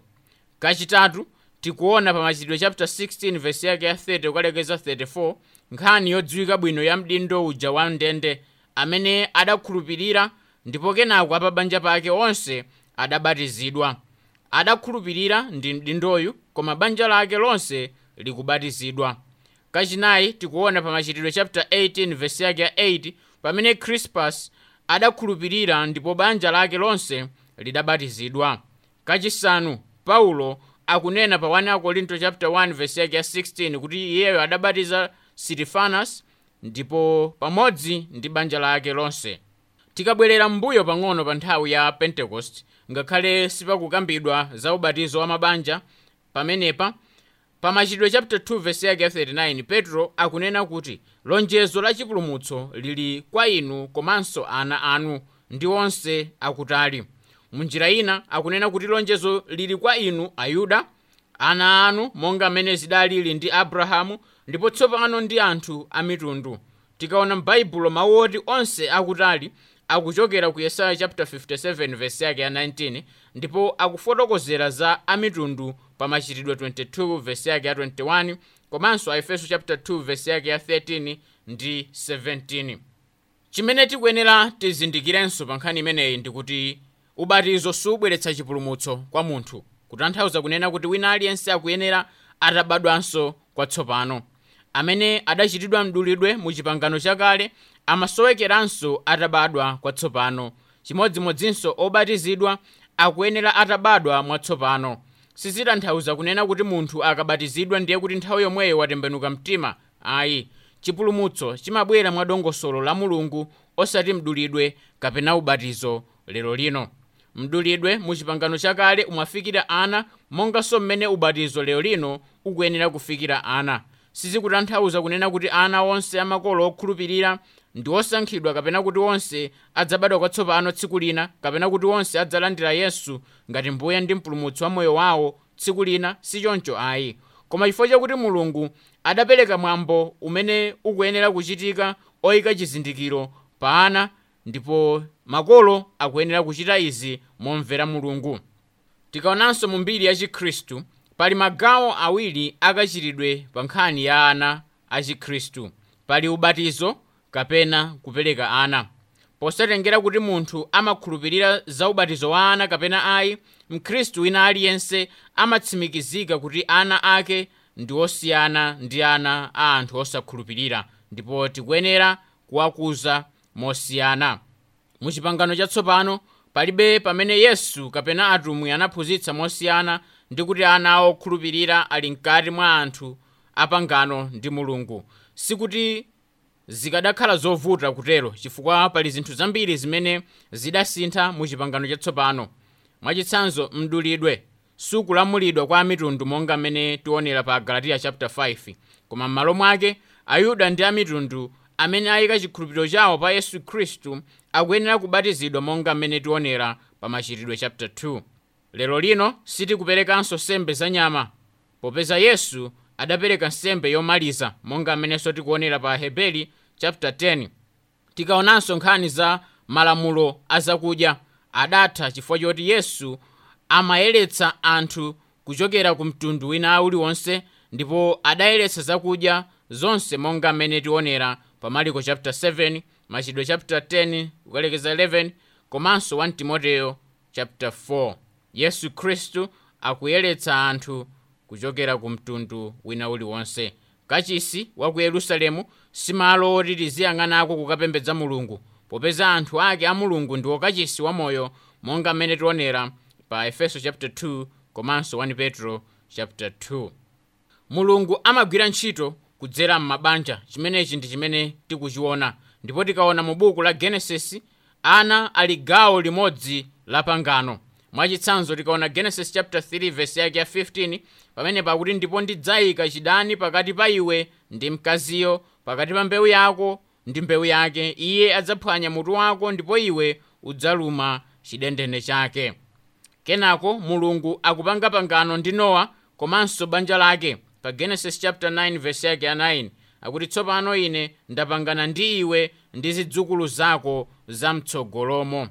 Kachitatu 0.59 1.27
tikuona 1.61 2.13
pa 2.13 2.21
machitidwe 2.21 2.59
chapter 2.59 2.87
16 2.87 3.39
vesi 3.39 3.67
yake 3.67 3.85
ya 3.85 3.93
30 3.93 4.27
kukalekeza 4.27 4.75
34 4.75 5.35
nkhani 5.71 6.11
yodziwika 6.11 6.57
bwino 6.57 6.83
ya 6.83 6.97
mdindo 6.97 7.45
uja 7.45 7.71
wa 7.71 7.89
ndende 7.89 8.41
amene 8.75 9.29
adakhulupirira 9.33 10.31
ndipo 10.65 10.93
kenako 10.93 11.35
apabanja 11.35 11.79
pake 11.79 12.09
onse 12.11 12.63
adabatizidwa. 12.97 13.95
Adakhulupirira 14.51 15.41
ndi 15.41 15.73
mdindoyu 15.73 16.33
koma 16.53 16.75
banja 16.75 17.07
lake 17.07 17.35
lonse 17.37 17.91
likubatizidwa 18.17 19.17
kachinayi 19.71 20.33
tikuona 20.33 20.81
pa 20.81 20.91
machitidwe 20.91 21.31
chapter 21.31 21.63
18 21.71 22.15
vesi 22.15 22.43
yake 22.43 22.61
ya 22.61 22.69
8 22.69 23.13
pamene 23.41 23.75
crispus 23.75 24.51
adakhulupirira 24.87 25.85
ndipo 25.85 26.15
banja 26.15 26.51
lake 26.51 26.77
lonse 26.77 27.27
lidabatizidwa. 27.57 28.61
Kachisanu 29.05 29.79
paulo 30.05 30.57
akunena 30.87 31.39
pa 31.39 31.47
1 31.47 31.69
akorinto 31.69 32.17
chapter 32.17 32.49
1 32.49 32.73
vesi 32.73 32.99
yake 32.99 33.15
ya 33.15 33.21
16 33.21 33.77
kuti 33.79 34.11
iyeyo 34.13 34.41
adabatiza 34.41 35.09
sitifanas 35.35 36.23
ndipo 36.63 37.33
pamodzi 37.39 38.07
ndi 38.11 38.29
banja 38.29 38.59
lake 38.59 38.93
lonse. 38.93 39.39
Tikabwerera 39.93 40.49
m'mbuyo 40.49 40.83
pang'ono 40.83 41.25
pa 41.25 41.33
nthawi 41.33 41.71
ya 41.71 41.91
pentekost 41.91 42.65
ngakhale 42.91 43.49
sipakukambidwa 43.49 44.49
za 44.53 44.73
ubatizo 44.73 45.19
wa 45.19 45.27
mabanja. 45.27 45.81
Pamenepa 46.33 46.93
pa 47.65 47.71
machitidwe 47.71 48.09
chapter 48.09 48.39
2 48.39 48.59
vesi 48.59 48.85
yake 48.85 49.03
ya 49.03 49.09
39 49.09 49.63
petro 49.63 50.13
akunena 50.17 50.65
kuti 50.65 51.01
lonjezo 51.25 51.81
la 51.81 51.93
chipulumutso 51.93 52.69
lili 52.73 53.23
kwa 53.31 53.47
inu 53.47 53.87
komanso 53.87 54.45
ana 54.45 54.81
anu 54.81 55.19
ndi 55.49 55.67
onse 55.67 56.31
akutali. 56.39 57.03
Munjira 57.51 57.89
ina 57.89 58.23
akunena 58.31 58.69
kuti 58.69 58.87
lonjezo 58.87 59.43
lili 59.47 59.77
kwa 59.77 59.97
inu 59.97 60.29
ayuda 60.37 60.85
ana 61.39 61.87
anu 61.87 62.11
monga 62.13 62.49
mmene 62.49 62.75
zidalili 62.75 63.33
ndi 63.33 63.51
abrahamu 63.51 64.17
ndipo 64.47 64.69
tsopano 64.69 65.21
ndi 65.21 65.39
anthu 65.39 65.87
a 65.89 66.03
mitundu. 66.03 66.57
Tikaona 66.97 67.35
m'baibulo 67.35 67.89
mawu 67.89 68.17
oti 68.17 68.39
onse 68.47 68.91
akutali 68.91 69.51
akuchokera 69.87 70.51
ku 70.51 70.59
yesaya 70.59 70.95
chapter 70.95 71.25
57 71.25 71.95
vesi 71.95 72.23
yake 72.23 72.41
ya 72.41 72.49
19 72.49 73.03
ndipo 73.35 73.75
akufotokozera 73.77 74.69
za 74.69 75.07
amitundu 75.07 75.73
pa 75.97 76.07
machitidwe 76.07 76.55
22 76.55 77.19
vesi 77.19 77.49
yake 77.49 77.67
ya 77.67 77.73
21 77.73 78.37
komanso 78.69 79.11
a 79.11 79.17
efeso 79.17 79.47
chapter 79.47 79.75
2 79.75 80.01
vesi 80.03 80.29
yake 80.29 80.49
ya 80.49 80.57
13 80.57 81.17
ndi 81.47 81.81
17 81.93 82.77
chimene 83.49 83.87
tikuyenera 83.87 84.51
tizindikirenso 84.51 85.45
pa 85.45 85.55
nkhani 85.55 85.79
imeneyi 85.79 86.17
ndikuti 86.17 86.79
ubatizo 87.17 87.73
subweretsa 87.73 88.33
chipulumutso 88.33 88.97
kwa 88.97 89.23
munthu 89.23 89.63
kutanthauza 89.87 90.41
kunena 90.41 90.71
kuti 90.71 90.87
wina 90.87 91.11
aliyense 91.11 91.51
akuyenera 91.51 92.09
atabadwanso 92.39 93.35
kwatsopano. 93.53 94.21
Amene 94.73 95.23
adachitidwa 95.25 95.83
mdulidwe 95.83 96.37
mu 96.37 96.53
chipangano 96.53 96.99
chakale 96.99 97.51
amasowekeranso 97.85 99.01
atabadwa 99.05 99.77
kwatsopano. 99.77 100.51
Chimodzimodzinso 100.83 101.73
obatizidwa 101.77 102.57
akuyenera 102.97 103.55
atabadwa 103.55 104.23
mwatsopano. 104.23 104.97
Sizitanthauza 105.35 106.15
kunena 106.15 106.45
kuti 106.45 106.63
munthu 106.63 107.03
akabatizidwa 107.03 107.79
ndiye 107.79 107.99
kuti 107.99 108.15
nthawi 108.15 108.43
yomweyo 108.43 108.77
watembenuka 108.77 109.29
mtima. 109.29 109.75
Ayi 110.01 110.47
chipulumutso 110.81 111.57
chimabwera 111.57 112.11
mwa 112.11 112.25
la 112.81 112.95
mulungu 112.95 113.53
osati 113.77 114.13
mdulidwe 114.13 114.77
kapena 114.99 115.35
ubatizo 115.35 116.03
lero 116.27 116.55
lino. 116.55 116.87
Mdulidwe 117.35 117.97
mu 117.97 118.15
chakale 118.59 119.03
umafikira 119.03 119.69
ana 119.69 120.05
monganso 120.31 120.79
mmene 120.79 121.07
ubatizo 121.07 121.63
lero 121.63 121.81
lino 121.81 122.19
ukuyenera 122.45 122.89
kufikira 122.89 123.43
ana. 123.43 123.81
Sizikutanthauza 124.11 125.01
kunena 125.01 125.29
kuti 125.29 125.49
ana 125.49 125.81
onse 125.83 126.19
amakolo 126.21 126.65
okhulupirira 126.67 127.39
ndi 127.75 127.89
osankhidwa 127.89 128.53
kapena 128.53 128.83
kuti 128.83 128.99
onse 128.99 129.51
adzabadwa 129.75 130.19
kwatsopano 130.19 130.71
tsiku 130.71 130.99
lina 130.99 131.29
kapena 131.41 131.69
kuti 131.69 131.85
onse 131.85 132.19
adzalandira 132.19 132.71
yesu 132.71 133.21
ngati 133.51 133.71
mbuye 133.71 134.01
ndi 134.01 134.15
mpulumutsi 134.15 134.63
wa 134.63 134.69
moyo 134.69 134.93
wawo 134.93 135.39
tsiku 135.57 135.83
lina 135.83 136.15
sichoncho 136.21 136.77
ayi. 136.79 137.17
Koma 137.49 137.65
chifukwa 137.67 137.87
chakuti 137.87 138.13
mulungu 138.13 138.69
adapereka 139.03 139.57
mwambo 139.57 140.15
umene 140.21 140.75
ukuyenera 140.83 141.31
kuchitika 141.31 141.95
oyika 142.23 142.55
chizindikiro 142.55 143.33
pa 143.59 143.85
ana 143.85 144.09
ndipo 144.45 145.03
makolo 145.25 145.85
akuyenera 145.99 146.43
kuchita 146.43 146.77
izi 146.79 147.19
momvera 147.39 147.85
mulungu. 147.85 148.39
Tikaonanso 149.11 149.67
mu 149.67 149.77
mbiri 149.77 150.05
ya 150.05 150.15
chikhristu 150.15 150.83
pali 151.17 151.35
magawo 151.35 151.95
awiri 151.97 152.55
akachitidwe 152.59 153.47
pa 153.53 153.63
nkhani 153.63 154.05
ya 154.05 154.27
ana 154.27 154.61
a 154.89 155.03
chikhristu 155.03 155.71
pali 156.07 156.27
ubatizo 156.27 156.95
kapena 157.39 157.95
kupereka 158.01 158.49
ana. 158.51 158.87
Posatengera 159.39 159.99
kuti 160.01 160.19
munthu 160.19 160.69
amakhulupirira 160.71 161.61
za 161.67 161.89
ubatizo 161.89 162.29
wa 162.29 162.51
ana 162.51 162.67
kapena 162.67 163.15
ayi 163.17 163.37
mkhristu 163.69 164.21
wina 164.21 164.45
aliyense 164.45 165.09
amatsimikizika 165.35 166.39
kuti 166.39 166.63
ana 166.67 167.03
ake 167.03 167.47
ndi 167.77 167.93
osiyana 167.93 168.73
ndi 168.81 169.03
ana 169.03 169.51
a 169.53 169.75
anthu 169.77 169.97
osakhulupirira 169.97 170.85
ndipo 171.11 171.47
tikuyenera 171.47 172.17
kuwakuza 172.47 173.25
mosiyana. 173.55 174.39
Mu 175.01 175.11
chipangano 175.11 175.55
chatsopano 175.55 176.19
palibe 176.53 176.99
pamene 176.99 177.39
yesu 177.39 177.91
kapena 177.91 178.29
atumwi 178.29 178.71
anaphunzitsa 178.71 179.33
mosiyana 179.33 179.99
ndi 180.31 180.43
kuti 180.43 180.63
ana 180.63 180.99
okhulupirira 181.01 181.91
ali 181.91 182.11
mkati 182.11 182.49
mwa 182.49 182.75
anthu 182.75 183.17
apangano 183.55 184.29
ndi 184.33 184.49
mulungu. 184.49 185.03
Sikuti 185.33 186.07
zikadakhala 186.67 187.37
zovuta 187.37 187.91
kutero 187.91 188.29
chifukwa 188.31 188.89
pali 188.89 189.09
zinthu 189.09 189.33
zambiri 189.33 189.77
zimene 189.77 190.21
zidasintha 190.51 191.31
mu 191.31 191.47
chipangano 191.47 191.87
chatsopano. 191.87 192.47
Mwachitsanzo 193.01 193.69
mdulidwe 193.73 194.43
sukulamulidwa 194.75 195.67
kwa 195.67 195.79
amitundu 195.79 196.25
monga 196.25 196.57
mmene 196.57 196.97
tionera 196.97 197.43
pa 197.43 197.59
galatiya 197.59 197.99
chapter 197.99 198.27
5 198.29 198.75
koma 199.09 199.27
m'malo 199.27 199.53
mwake 199.53 199.95
ayuda 200.25 200.69
ndi 200.69 200.83
amitundu 200.83 201.51
amene 201.77 202.11
ayika 202.11 202.39
chikhulupiriro 202.39 202.87
chawo 202.87 203.17
pa 203.17 203.31
yesu 203.31 203.61
khristu 203.61 204.21
akuyenera 204.53 204.97
kubatizidwa 204.99 205.61
monga 205.61 205.95
mmene 205.95 206.19
tionera 206.19 206.77
pa 206.99 207.09
machitidwe 207.09 207.57
chapter 207.57 207.87
2 207.87 208.21
lero 208.73 208.99
lino 208.99 209.33
sitikuperekanso 209.43 210.35
nsembe 210.35 210.73
za 210.73 210.89
nyama. 210.89 211.29
Popeza 211.81 212.17
yesu 212.17 212.71
adapereka 212.97 213.47
nsembe 213.47 213.91
yomaliza 213.91 214.53
monga 214.63 214.95
mmenenso 214.95 215.31
tikuonera 215.31 215.79
pa 215.79 215.97
hebeli 215.97 216.51
chapter 216.77 217.09
10 217.11 217.49
tikaonanso 218.15 218.75
nkhani 218.75 219.09
za 219.09 219.39
malamulo 219.67 220.39
azakudya 220.49 221.15
adatha 221.53 222.11
chifukwa 222.11 222.39
choti 222.39 222.69
yesu 222.69 223.19
amayeretsa 223.69 224.63
anthu 224.63 225.15
kuchokera 225.43 225.95
ku 225.95 226.05
mtundu 226.05 226.47
wina 226.47 226.81
uliwonse 226.81 227.41
ndipo 227.71 228.19
adayeretsa 228.23 228.81
zakudya 228.81 229.45
zonse 229.69 230.17
monga 230.17 230.53
mmene 230.53 230.81
tionera 230.81 231.37
pa 231.59 231.69
mariko 231.69 232.01
chapter 232.01 232.33
7 232.33 232.81
machidwe 233.09 233.45
chapter 233.45 233.79
10 233.79 234.27
kukalekeza 234.43 234.95
11 234.95 235.31
komanso 235.69 236.15
1 236.17 236.31
timoteyo 236.31 236.97
chapter 237.31 237.69
4 237.89 238.15
yesu 238.53 238.91
khristu 238.91 239.47
akuyeretsa 239.81 240.67
anthu 240.69 241.07
kuchokera 241.59 241.97
ku 241.97 242.09
mtundu 242.09 242.75
wina 242.83 243.09
uliwonse 243.09 243.73
kachisi 244.07 244.69
wa 244.77 244.91
ku 244.91 245.01
yerusalemu 245.01 245.65
simalo 245.91 246.53
oti 246.55 246.75
tiziyang'anako 246.75 247.55
kukapembedza 247.55 248.13
mulungu 248.13 248.59
popeza 248.89 249.31
anthu 249.33 249.61
ake 249.61 249.87
a 249.87 249.93
mulungu 249.93 250.37
ndiwo 250.37 250.59
kachisi 250.59 251.01
wamoyo 251.01 251.51
monga 251.83 252.13
mmene 252.13 252.37
tionera 252.37 252.91
pa 253.29 253.47
efeso 253.47 253.79
chapter 253.79 254.09
2 254.09 254.45
komanso 254.73 255.17
1 255.17 255.35
petro 255.35 255.81
chapter 256.09 256.49
2 256.69 256.89
mulungu 257.69 258.19
amagwira 258.23 258.67
ntchito 258.67 259.15
kudzera 259.39 259.79
m'mabanja 259.79 260.41
chimenechi 260.47 260.97
ndi 260.97 261.07
chimene 261.07 261.55
tikuchiona 261.67 262.33
ndipo 262.63 262.83
tikaona 262.83 263.23
mu 263.23 263.35
buku 263.35 263.61
la 263.63 263.73
genesis 263.73 264.41
ana 264.83 265.35
ali 265.35 265.55
gawo 265.57 266.01
limodzi 266.01 266.67
la 266.85 267.03
pangano 267.03 267.59
mwachitsanzo 267.95 268.55
tikaona 268.55 268.89
genesis 268.89 269.31
chapter 269.33 269.61
3 269.61 269.91
verse 269.91 270.19
yake 270.19 270.39
ya 270.39 270.45
15 270.45 270.99
pamene 271.35 271.63
pakuti 271.63 271.93
ndipo 271.93 272.21
ndidzayika 272.21 272.89
chidani 272.89 273.37
pakati 273.37 273.73
pa 273.73 273.89
iwe 273.89 274.27
ndi 274.51 274.69
mkaziyo 274.69 275.45
pakati 275.65 275.93
pa 275.93 276.03
mbewu 276.03 276.27
yako 276.27 276.81
ndi 277.07 277.21
mbewu 277.21 277.45
yake. 277.45 277.89
Iye 277.91 278.35
adzaphwanya 278.35 278.89
mutu 278.89 279.13
wako 279.13 279.51
ndipo 279.51 279.77
iwe 279.77 280.21
udzaluma 280.43 281.21
chidendene 281.41 282.01
chake. 282.01 282.53
Kenako 283.23 283.79
mulungu 283.79 284.39
akupanga 284.43 284.89
pangano 284.89 285.37
ndi 285.37 285.51
nowa 285.51 285.89
komanso 286.17 286.65
banja 286.67 286.97
lake 286.97 287.37
pa 287.61 287.71
genesis 287.71 288.19
chapter 288.19 288.49
9 288.49 288.77
verse 288.79 289.07
yake 289.07 289.25
ya 289.25 289.35
9 289.35 289.69
akuti 290.01 290.27
tsopano 290.27 290.75
ine 290.75 291.15
ndapangana 291.29 291.87
ndi 291.87 292.19
iwe 292.19 292.51
ndi 292.73 292.93
zidzukulu 292.93 293.47
zako 293.47 294.07
zamtsogolomo 294.27 295.47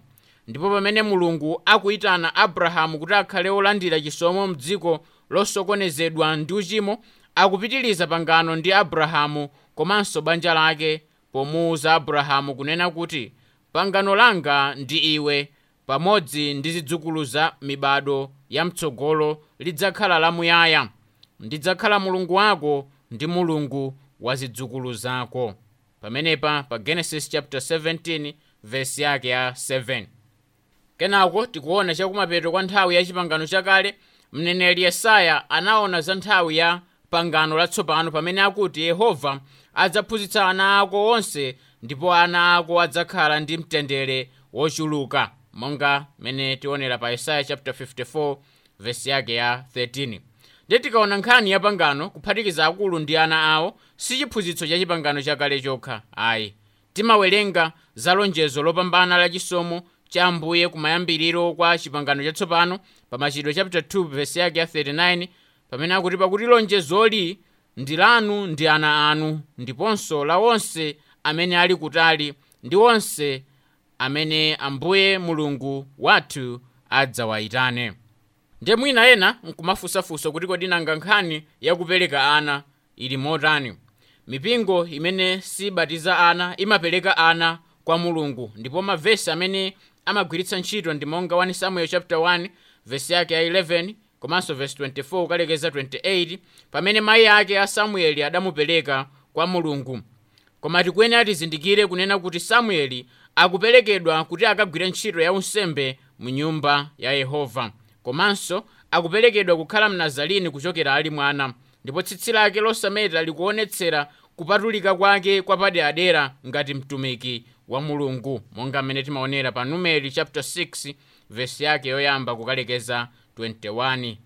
ndipo 0.48 0.70
pamene 0.70 1.02
mulungu 1.02 1.62
akuyitana 1.64 2.34
abrahamu 2.36 2.98
kuti 2.98 3.14
akhale 3.14 3.50
olandira 3.50 4.00
chisomo 4.00 4.46
mdziko 4.46 5.06
losokonezedwa 5.30 6.36
ndi 6.36 6.52
uchimo 6.54 7.04
akupitiliza 7.34 8.06
pangano 8.06 8.56
ndi 8.56 8.72
abrahamu 8.72 9.48
komanso 9.74 10.20
banja 10.22 10.54
lake 10.54 11.02
pomuwuza 11.32 11.94
abrahamu 11.94 12.54
kunena 12.54 12.90
kuti 12.90 13.32
pangano 13.72 14.14
langa 14.16 14.74
ndi 14.74 14.98
iwe 15.14 15.48
pamodzi 15.86 16.54
ndi 16.54 16.72
zidzukulu 16.72 17.24
za 17.24 17.52
mibado 17.60 18.30
yamtsogolo 18.50 19.42
lidzakhala 19.58 20.18
lamuyaya 20.18 20.88
ndidzakhala 21.40 21.98
mulungu 22.00 22.34
wako 22.34 22.88
ndi 23.10 23.26
mulungu 23.26 23.98
wa 24.20 24.36
zidzukulu 24.36 24.92
zako. 24.92 25.54
Pamenepa 26.00 26.62
pa 26.62 26.78
genesis 26.78 27.28
chapter 27.30 27.60
17 27.60 28.34
verse 28.64 29.02
yake 29.02 29.28
ya 29.28 29.50
7 29.50 30.06
kenako 30.98 31.46
tikuona 31.46 31.94
chakumapeto 31.94 32.50
kwa 32.50 32.62
nthawi 32.62 32.94
ya 32.94 33.04
chipangano 33.04 33.46
chakale 33.46 33.94
mneneri 34.32 34.82
yesaya 34.82 35.50
anaona 35.50 36.00
za 36.00 36.14
nthawi 36.14 36.56
ya 36.56 36.80
pangano 37.10 37.56
latsopano 37.56 38.10
pamene 38.10 38.40
akuti 38.40 38.82
yehova 38.82 39.40
adzaphunzitsa 39.74 40.48
ana 40.48 40.78
ako 40.80 41.06
onse 41.06 41.56
ndipo 41.82 42.14
ana 42.14 42.56
ako 42.56 42.80
adzakhala 42.80 43.40
ndi 43.40 43.56
mtendere 43.58 44.30
wochuluka. 44.52 45.30
Monga 45.52 46.06
mene 46.18 46.56
tionera 46.56 46.98
pa 46.98 47.10
yesaya 47.10 47.44
chapter 47.44 47.74
54 47.74 48.36
verse 48.80 49.10
yake 49.10 49.34
ya 49.34 49.64
13 49.76 50.20
ndiye 50.66 50.78
tikaona 50.80 51.16
nkhani 51.16 51.50
ya 51.50 51.60
pangano 51.60 52.10
kuphatikiza 52.10 52.66
akulu 52.66 52.98
ndi 52.98 53.16
ana 53.16 53.42
awo 53.42 53.78
si 53.96 54.18
chiphunzitso 54.18 54.66
cha 54.66 54.78
chipangano 54.78 55.22
chakale 55.22 55.60
chokha. 55.60 56.02
Ayi 56.16 56.54
timawerenga 56.92 57.72
za 57.94 58.14
lonjezo 58.14 58.62
lopambana 58.62 59.18
la 59.18 59.28
chisomo 59.28 59.82
cha 60.14 60.24
ambuye 60.26 60.68
kumayambiriro 60.68 61.52
kwa 61.54 61.78
chipangano 61.78 62.24
chatsopano 62.24 62.78
pa 63.10 63.18
machitidwe 63.18 63.54
chapter 63.54 63.80
2 63.80 64.04
verse 64.08 64.40
yake 64.40 64.58
ya 64.58 64.64
39 64.64 65.28
pamene 65.70 65.94
akuti 65.94 66.16
pakuti 66.16 66.44
lonjezoli 66.44 67.38
ndi 67.76 67.96
lanu 67.96 68.46
ndi 68.46 68.68
ana 68.68 69.10
anu 69.10 69.40
ndiponso 69.58 70.24
la 70.24 70.38
onse 70.38 70.96
amene 71.24 71.58
ali 71.58 71.76
kutali 71.76 72.34
ndi 72.62 72.76
onse 72.76 73.44
amene 73.98 74.54
ambuye 74.56 75.18
mulungu 75.18 75.86
wathu 75.98 76.60
adzawayitane. 76.90 77.92
Ndiye 78.62 78.76
mwina 78.76 79.08
ena 79.08 79.38
nkumafunsafunsa 79.42 80.30
kuti 80.30 80.46
kodi 80.46 80.66
nanga 80.66 80.94
nkhani 80.96 81.42
yakupereka 81.60 82.36
ana 82.36 82.62
ili 82.96 83.16
motani. 83.16 83.76
Mipingo 84.26 84.86
imene 84.86 85.40
sibatiza 85.40 86.18
ana 86.18 86.56
imapereka 86.56 87.16
ana 87.16 87.58
kwa 87.84 87.98
mulungu 87.98 88.52
ndipo 88.56 88.82
mavesi 88.82 89.30
amene 89.30 89.76
amagwiritsa 90.06 90.58
ntchito 90.58 90.94
ndi 90.94 91.06
monga 91.06 91.36
1 91.36 91.52
samuel 91.52 91.88
chapter 91.88 92.18
1 92.18 92.50
vesi 92.86 93.12
yake 93.12 93.34
ya 93.34 93.42
11 93.50 93.94
komanso 94.20 94.54
vesi 94.54 94.76
24 94.82 95.22
ukalekeza 95.24 95.68
28 95.68 96.38
pamene 96.70 97.00
mayi 97.00 97.26
ake 97.26 97.58
a 97.60 97.66
samueli 97.66 98.22
adamupereka 98.22 99.06
kwa 99.32 99.46
mulungu. 99.46 100.00
Koma 100.60 100.84
tikuyenera 100.84 101.24
tizindikire 101.24 101.86
kunena 101.86 102.18
kuti 102.18 102.40
samueli 102.40 103.06
akuperekedwa 103.36 104.24
kuti 104.24 104.46
akagwire 104.46 104.88
ntchito 104.88 105.20
ya 105.20 105.32
unsembe 105.32 105.98
mu 106.18 106.28
nyumba 106.30 106.90
ya 106.98 107.12
yehova. 107.12 107.72
Komanso 108.02 108.64
akuperekedwa 108.90 109.56
kukhala 109.56 109.88
mnazalini 109.88 110.50
kuchokera 110.50 110.94
ali 110.94 111.10
mwana. 111.10 111.54
Ndipo 111.84 112.02
tsitsi 112.02 112.32
lake 112.32 112.60
losameta 112.60 113.22
likuonetsera 113.22 114.08
kupatulika 114.36 114.94
kwake 114.94 115.42
kwapaderadera 115.42 116.34
ngati 116.46 116.74
mtumiki 116.74 117.44
wa 117.68 117.80
mulungu. 117.80 118.40
Monga 118.52 118.82
mmene 118.82 119.02
timaonera 119.02 119.52
pa 119.52 119.64
numeri 119.64 120.10
chapter 120.10 120.42
6 120.42 120.94
vesi 121.30 121.64
yake 121.64 121.88
yoyamba 121.88 122.36
kukalekeza 122.36 123.08
21 123.38 124.16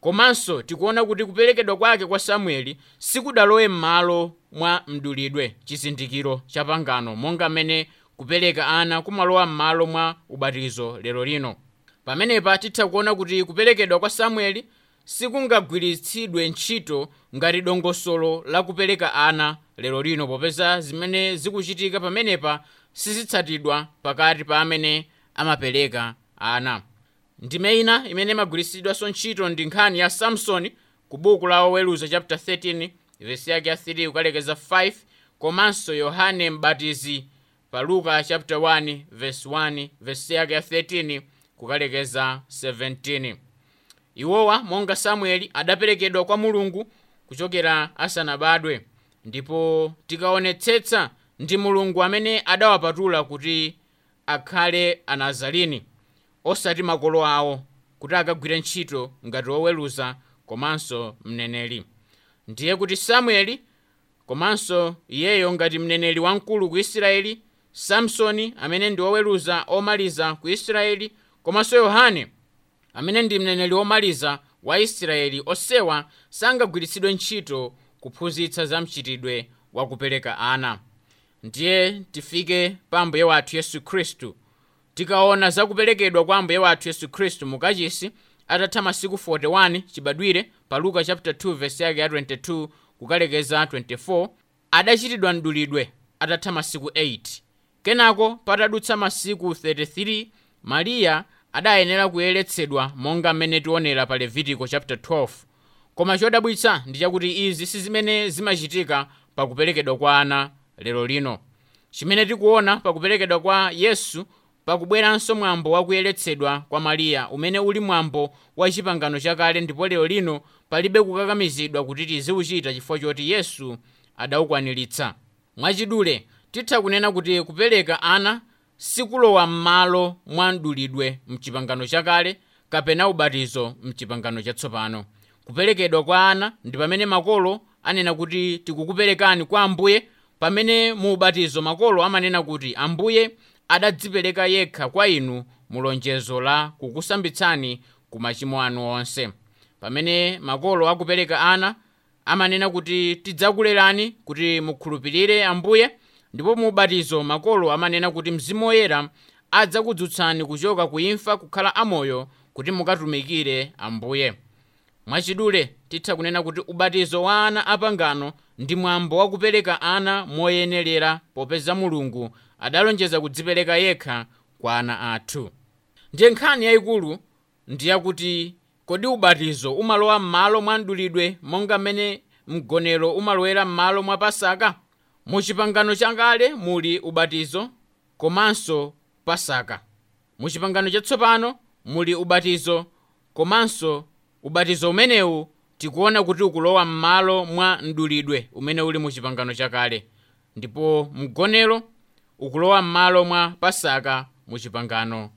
komanso 0.00 0.62
tikuona 0.62 1.04
kuti 1.04 1.24
kuperekedwa 1.24 1.76
kwake 1.76 2.06
kwa 2.06 2.18
samueli 2.18 2.76
sikudalowe 2.98 3.68
m'malo 3.68 4.32
mwa 4.52 4.82
mdulidwe 4.86 5.56
chizindikiro 5.64 6.40
cha 6.46 6.64
pangano. 6.64 7.16
Monga 7.16 7.48
mmene 7.48 7.88
kupereka 8.16 8.66
ana 8.66 9.02
kumalowa 9.02 9.46
m'malo 9.46 9.86
mwa 9.86 10.16
ubatizo 10.28 10.98
lero 11.02 11.24
lino. 11.24 11.56
Pamenepa 12.04 12.58
titha 12.58 12.86
kuona 12.86 13.14
kuti 13.14 13.44
kuperekedwa 13.44 13.98
kwa 14.00 14.10
samueli 14.10 14.64
sikungagwiritsidwe 15.04 16.48
ntchito 16.48 17.08
ngati 17.36 17.60
dongosolo 17.62 18.44
la 18.46 18.62
kupereka 18.62 19.14
ana. 19.14 19.56
Lero 19.76 20.02
lino 20.02 20.26
popeza 20.26 20.80
zimene 20.80 21.36
zikuchitika 21.36 22.00
pamenepa 22.00 22.64
sizitsatidwa 22.92 23.88
pakati 24.02 24.44
pa 24.44 24.60
amene 24.60 25.06
amapereka 25.34 26.14
ana. 26.36 26.82
Ndime 27.38 27.80
ina 27.80 28.08
imene 28.08 28.32
imagwiritsidwanso 28.32 29.08
ntchito 29.08 29.48
ndi 29.48 29.66
nkhani 29.66 29.98
ya 29.98 30.10
samsoni 30.10 30.72
ku 31.08 31.16
buku 31.18 31.46
la 31.46 31.62
oweluza 31.62 32.08
chapter 32.08 32.38
13 32.38 32.90
vesi 33.20 33.50
yake 33.50 33.68
ya 33.68 33.74
3 33.74 34.06
kukalekeza 34.08 34.52
5 34.52 34.92
komanso 35.38 35.94
yohane 35.94 36.50
mbatizi 36.50 37.24
pa 37.70 37.82
luka 37.82 38.24
chapter 38.24 38.56
1 38.58 39.00
verse 39.10 39.48
1 39.48 39.88
vesi 40.00 40.34
yake 40.34 40.52
ya 40.54 40.60
13 40.60 41.22
kukalekeza 41.56 42.40
17 42.50 43.36
iwowa 44.14 44.62
monga 44.62 44.96
samueli 44.96 45.50
adaperekedwa 45.54 46.24
kwa 46.24 46.36
mulungu 46.36 46.86
kuchokera 47.26 47.90
asanabadwe 47.96 48.86
ndipo 49.24 49.92
tikaonetsetsa 50.06 51.10
ndi 51.38 51.56
mulungu 51.56 52.02
amene 52.02 52.42
adawapatula 52.44 53.24
kuti 53.24 53.76
akhale 54.26 55.02
anazalini 55.06 55.82
osati 56.44 56.82
makolo 56.82 57.26
awo 57.26 57.60
kuti 57.98 58.14
akagwire 58.14 58.58
ntchito 58.58 59.12
ngati 59.26 59.50
woweruza 59.50 60.16
komanso 60.46 61.16
mneneri. 61.24 61.84
Ndiye 62.48 62.76
kuti 62.76 62.96
samueli 62.96 63.60
komanso 64.26 64.96
iyeyo 65.08 65.52
ngati 65.52 65.78
mneneri 65.78 66.20
wamkulu 66.20 66.68
ku 66.70 66.78
israeli 66.78 67.40
samsoni 67.72 68.54
amene 68.60 68.90
ndi 68.90 69.02
woweruza 69.02 69.64
omaliza 69.66 70.34
ku 70.34 70.48
israeli 70.48 71.12
komanso 71.42 71.76
yohane 71.76 72.26
amene 72.94 73.22
ndi 73.22 73.38
mneneri 73.38 73.74
womaliza 73.74 74.38
wa 74.62 74.78
israeli 74.80 75.42
osewa 75.46 76.04
sangagwiritsidwe 76.30 77.12
ntchito 77.12 77.74
kuphunzitsa 78.00 78.66
za 78.66 78.80
mchitidwe 78.80 79.50
wa 79.72 79.86
kupereka 79.88 80.38
ana. 80.38 80.78
Ndiye 81.42 82.00
tifike 82.12 82.76
pa 82.90 83.00
ambuye 83.00 83.24
wathu 83.24 83.56
yesu 83.56 83.80
khristu. 83.80 84.36
Tikaona 84.94 85.50
zakuperekedwa 85.50 86.24
kwa 86.24 86.36
ambuye 86.36 86.58
wathu 86.58 86.88
yesu 86.88 87.08
khristu 87.08 87.46
mukachisi 87.46 88.10
atatha 88.48 88.82
masiku 88.82 89.14
41 89.14 89.82
chibadwire 89.92 90.50
pa 90.68 90.78
luka 90.78 91.04
chapter 91.04 91.32
2 91.32 91.54
verse 91.54 91.84
yake 91.84 92.00
ya 92.00 92.08
22 92.08 92.68
kukalekeza 92.98 93.64
24 93.64 94.28
adachitidwa 94.70 95.32
mdulidwe 95.32 95.92
atatha 96.20 96.52
masiku 96.52 96.88
8 96.88 97.18
kenako 97.82 98.36
patadutsa 98.36 98.96
masiku 98.96 99.50
33 99.50 100.26
mariya 100.62 101.24
adayenera 101.52 102.08
kuyeretsedwa 102.08 102.92
monga 102.96 103.32
mmene 103.34 103.60
tionera 103.60 104.06
pa 104.06 104.18
levitiko 104.18 104.68
chapter 104.68 104.96
12 104.96 105.28
koma 105.94 106.18
chodabwitsa 106.18 106.82
ndi 106.86 106.98
chakuti 106.98 107.46
izi 107.46 107.66
si 107.66 107.80
zimene 107.80 108.30
zimachitika 108.30 109.06
pakuperekedwa 109.36 109.96
kwa 109.96 110.20
ana 110.20 110.50
lero 110.78 111.06
lino. 111.06 111.38
Chimene 111.90 112.26
tikuona 112.26 112.76
pakuperekedwa 112.76 113.40
kwa 113.40 113.70
yesu 113.74 114.26
pakubweranso 114.64 115.34
mwambo 115.34 115.70
wakuyeretsedwa 115.70 116.60
kwa 116.68 116.80
mariya 116.80 117.28
umene 117.30 117.58
uli 117.58 117.80
mwambo 117.80 118.34
wa 118.56 118.70
chipangano 118.70 119.20
chakale 119.20 119.60
ndipo 119.60 119.88
lero 119.88 120.06
lino 120.06 120.40
palibe 120.70 121.02
kukakamizidwa 121.02 121.84
kuti 121.84 122.06
tiziwuchita 122.06 122.74
chifukwa 122.74 122.98
choti 122.98 123.30
yesu 123.30 123.76
adawukwaniritsa 124.16 125.14
mwachidule 125.56 126.26
titha 126.50 126.82
kunena 126.82 127.12
kuti 127.12 127.42
kupereka 127.42 128.02
ana 128.02 128.40
sikulowa 128.82 129.46
m'malo 129.46 130.16
mwa 130.26 130.52
mdulidwe 130.52 131.18
mchipangano 131.28 131.86
chakale 131.86 132.36
kapena 132.70 133.08
ubatizo 133.08 133.74
mchipangano 133.82 134.42
chatsopano. 134.42 135.04
Kuperekedwa 135.44 136.04
kwa 136.04 136.30
ana 136.30 136.52
ndi 136.64 136.78
pamene 136.78 137.06
makolo 137.06 137.60
anena 137.82 138.14
kuti 138.14 138.58
tikukuperekani 138.58 139.44
kwa 139.44 139.62
ambuye 139.62 140.08
pamene 140.38 140.94
mu 140.94 141.12
ubatizo 141.12 141.62
makolo 141.62 142.04
amanena 142.04 142.42
kuti 142.42 142.74
ambuye 142.74 143.30
adadzipereka 143.68 144.46
yekha 144.46 144.88
kwa 144.88 145.08
inu 145.08 145.44
mu 145.70 145.80
lonjezo 145.82 146.40
la 146.40 146.72
kukusambitsani 146.78 147.80
ku 148.10 148.20
machimo 148.20 148.62
anu 148.62 148.88
onse. 148.88 149.28
Pamene 149.80 150.38
makolo 150.38 150.88
akupereka 150.88 151.40
ana 151.40 151.74
amanena 152.24 152.70
kuti 152.70 153.16
tidzakulerani 153.16 154.10
kuti 154.24 154.60
mukhulupirire 154.60 155.44
ambuye 155.44 155.90
ndipo 156.34 156.56
mu 156.56 156.68
ubatizo 156.68 157.22
makolo 157.22 157.72
amanena 157.72 158.10
kuti 158.10 158.30
mzimu 158.30 158.66
woyera 158.66 159.08
adzakudzutsani 159.50 160.44
kuchoka 160.44 160.86
ku 160.86 161.00
imfa 161.00 161.36
kukhala 161.36 161.76
amoyo 161.76 162.28
kuti 162.54 162.70
mukatumikire 162.70 163.72
ambuye. 163.78 164.34
Mwachidule 165.06 165.74
titha 165.88 166.16
kunena 166.16 166.42
kuti 166.42 166.60
ubatizo 166.66 167.22
wa 167.22 167.46
ana 167.46 167.66
apangano 167.66 168.32
ndi 168.58 168.76
mwambo 168.76 169.16
wakupereka 169.16 169.80
ana 169.82 170.26
moyenerera 170.26 171.20
popeza 171.34 171.74
mulungu 171.74 172.30
adalonjeza 172.60 173.20
kudzipereka 173.20 173.76
yekha 173.76 174.26
kwa 174.58 174.78
ana 174.78 175.12
athu. 175.12 175.50
Ndiye 176.12 176.30
nkhani 176.30 176.64
yayikulu 176.64 177.18
ndi 177.68 177.88
yakuti 177.88 178.54
kodi 178.86 179.06
ubatizo 179.06 179.74
umalowa 179.74 180.18
m'malo 180.18 180.60
mwa 180.60 180.78
mdulidwe 180.78 181.38
monga 181.42 181.78
mmene 181.78 182.22
mgonero 182.46 183.12
umalowera 183.12 183.64
m'malo 183.64 184.02
mwa 184.02 184.16
pasaka 184.18 184.74
mu 185.26 185.42
chipangano 185.42 185.94
chakale 185.94 186.54
muli 186.54 186.98
ubatizo 186.98 187.70
komanso 188.16 188.94
pasaka. 189.24 189.80
Mu 190.38 190.50
chipangano 190.50 190.90
chatsopano 190.90 191.58
muli 191.84 192.14
ubatizo 192.14 192.86
komanso 193.34 194.04
ubatizo 194.42 194.90
umenewu 194.90 195.48
tikuona 195.78 196.22
kuti 196.22 196.42
ukulowa 196.42 196.84
m'malo 196.84 197.44
mwa 197.44 197.78
mdulidwe 197.82 198.48
umene 198.52 198.82
uli 198.82 198.98
mu 198.98 199.10
chipangano 199.10 199.54
chakale 199.54 200.06
ndipo 200.56 201.10
mgonero 201.14 201.82
ukulowa 202.38 202.82
m'malo 202.82 203.24
mwa 203.24 203.50
pasaka 203.60 204.26
mu 204.46 204.58
chipangano 204.58 205.30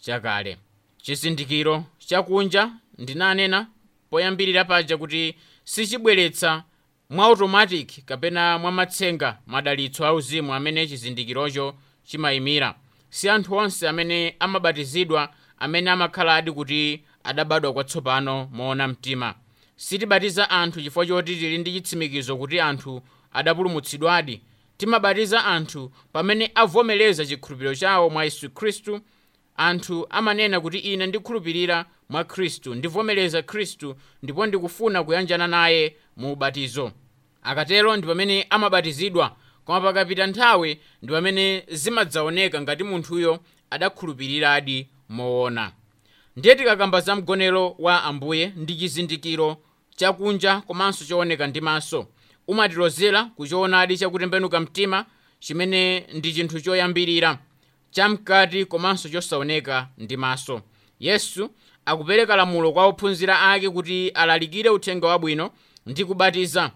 chakale 0.00 0.58
chizindikiro 1.02 1.84
chakunja 1.98 2.70
ndinanena 2.98 3.66
poyambirira 4.10 4.64
paja 4.64 4.96
kuti 4.96 5.34
sichibweretsa 5.64 6.64
mwa 7.12 7.26
automatic 7.26 8.04
kapena 8.04 8.58
mwa 8.58 8.72
matsenga 8.72 9.38
madalitso 9.46 10.06
auzimu 10.06 10.54
amene 10.54 10.86
chizindikirocho 10.86 11.74
chimayimira. 12.04 12.74
Si 13.10 13.28
anthu 13.28 13.54
onse 13.54 13.88
amene 13.88 14.36
amabatizidwa 14.40 15.28
amene 15.58 15.90
amakhala 15.90 16.34
adi 16.34 16.52
kuti 16.52 17.02
adabadwa 17.24 17.72
kwatsopano 17.72 18.48
moona 18.52 18.88
mtima. 18.88 19.34
Sitibatiza 19.76 20.50
anthu 20.50 20.82
chifukwa 20.82 21.06
choti 21.06 21.36
tili 21.36 21.58
ndi 21.58 21.72
chitsimikizo 21.72 22.36
kuti 22.36 22.60
anthu 22.60 23.02
adapulumutsidwadi 23.32 24.42
timabatiza 24.76 25.44
anthu 25.44 25.92
pamene 26.12 26.50
avomereza 26.54 27.26
chikhulupiriro 27.26 27.74
chawo 27.74 28.10
mwa 28.10 28.24
yesu 28.24 28.50
khristu. 28.50 29.00
Anthu 29.56 30.06
amanena 30.10 30.60
kuti 30.60 30.78
ine 30.78 31.06
ndikhulupirira 31.06 31.84
mwa 32.08 32.24
khristu 32.24 32.74
ndivomereza 32.74 33.42
khristu 33.42 33.96
ndipo 34.22 34.46
ndikufuna 34.46 35.04
kuyanjana 35.04 35.46
naye 35.46 35.96
mu 36.16 36.32
ubatizo 36.32 36.92
akatero 37.42 37.96
ndi 37.96 38.06
pamene 38.06 38.46
amabatizidwa 38.50 39.36
koma 39.64 39.80
pakapita 39.80 40.26
nthawi 40.26 40.80
ndi 41.02 41.12
pamene 41.12 41.64
zimadzaoneka 41.70 42.60
ngati 42.60 42.84
munthuyo 42.84 43.38
adakhulupiriradi 43.70 44.88
moona. 45.08 45.72
Ndiye 46.36 46.54
tikakamba 46.54 47.00
za 47.00 47.16
mgonero 47.16 47.76
wa 47.78 48.04
ambuye 48.04 48.52
ndi 48.56 48.76
chizindikiro 48.76 49.56
chakunja 49.96 50.60
komanso 50.60 51.04
chooneka 51.04 51.46
ndi 51.46 51.60
maso 51.60 52.06
umatilozera 52.48 53.24
kuchoonadi 53.24 53.98
chakutembenuka 53.98 54.60
mtima 54.60 55.06
chimene 55.40 56.06
ndi 56.14 56.32
chinthu 56.32 56.60
choyambirira 56.60 57.38
chamkati 57.90 58.64
komanso 58.64 59.08
chosaoneka 59.08 59.88
ndi 59.98 60.16
maso. 60.16 60.62
Yesu 61.00 61.50
akupereka 61.84 62.36
lamulo 62.36 62.72
kwa 62.72 62.86
ophunzira 62.86 63.40
ake 63.40 63.70
kuti 63.70 64.08
alalikire 64.08 64.70
uthenga 64.70 65.06
wabwino 65.08 65.50
ndi 65.86 66.04
kubatiza 66.04 66.70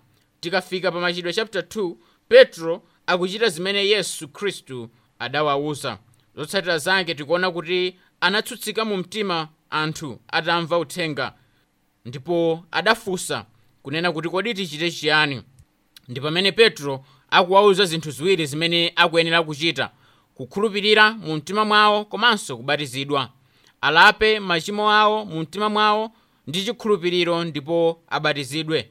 tikafika 0.51 0.93
pa 0.93 1.01
machitidwe 1.01 1.33
chapter 1.33 1.63
2 1.63 1.95
petro 2.29 2.83
akuchita 3.07 3.49
zimene 3.49 3.87
yesu 3.87 4.29
khristu 4.29 4.89
adawawuza. 5.19 5.99
Zotsatira 6.37 6.79
zake 6.79 7.15
tikuona 7.15 7.51
kuti 7.51 7.97
anatsutsika 8.21 8.85
mu 8.85 8.97
mtima 8.97 9.49
anthu 9.71 10.21
atamva 10.29 10.79
uthenga 10.79 11.33
ndipo 12.05 12.65
adafunsa 12.71 13.47
kunena 13.83 14.13
kuti 14.13 14.29
kodi 14.29 14.55
tichite 14.55 14.91
chiyani? 14.91 15.43
Ndi 16.09 16.21
pamene 16.21 16.53
petro 16.53 17.05
akuwawuza 17.31 17.85
zinthu 17.85 18.11
ziwiri 18.11 18.47
zimene 18.47 18.93
akuyenera 18.97 19.43
kuchita 19.43 19.91
kukhulupirira 20.35 21.11
mu 21.13 21.37
mtima 21.37 21.65
mwawo 21.65 22.05
komanso 22.05 22.57
kubatizidwa. 22.57 23.31
Alape 23.81 24.41
machimo 24.41 24.91
awo 24.91 25.25
mu 25.25 25.41
mtima 25.41 25.69
mwawo 25.69 26.11
ndi 26.47 26.65
chikhulupiriro 26.65 27.45
ndipo 27.45 28.03
abatizidwe 28.09 28.91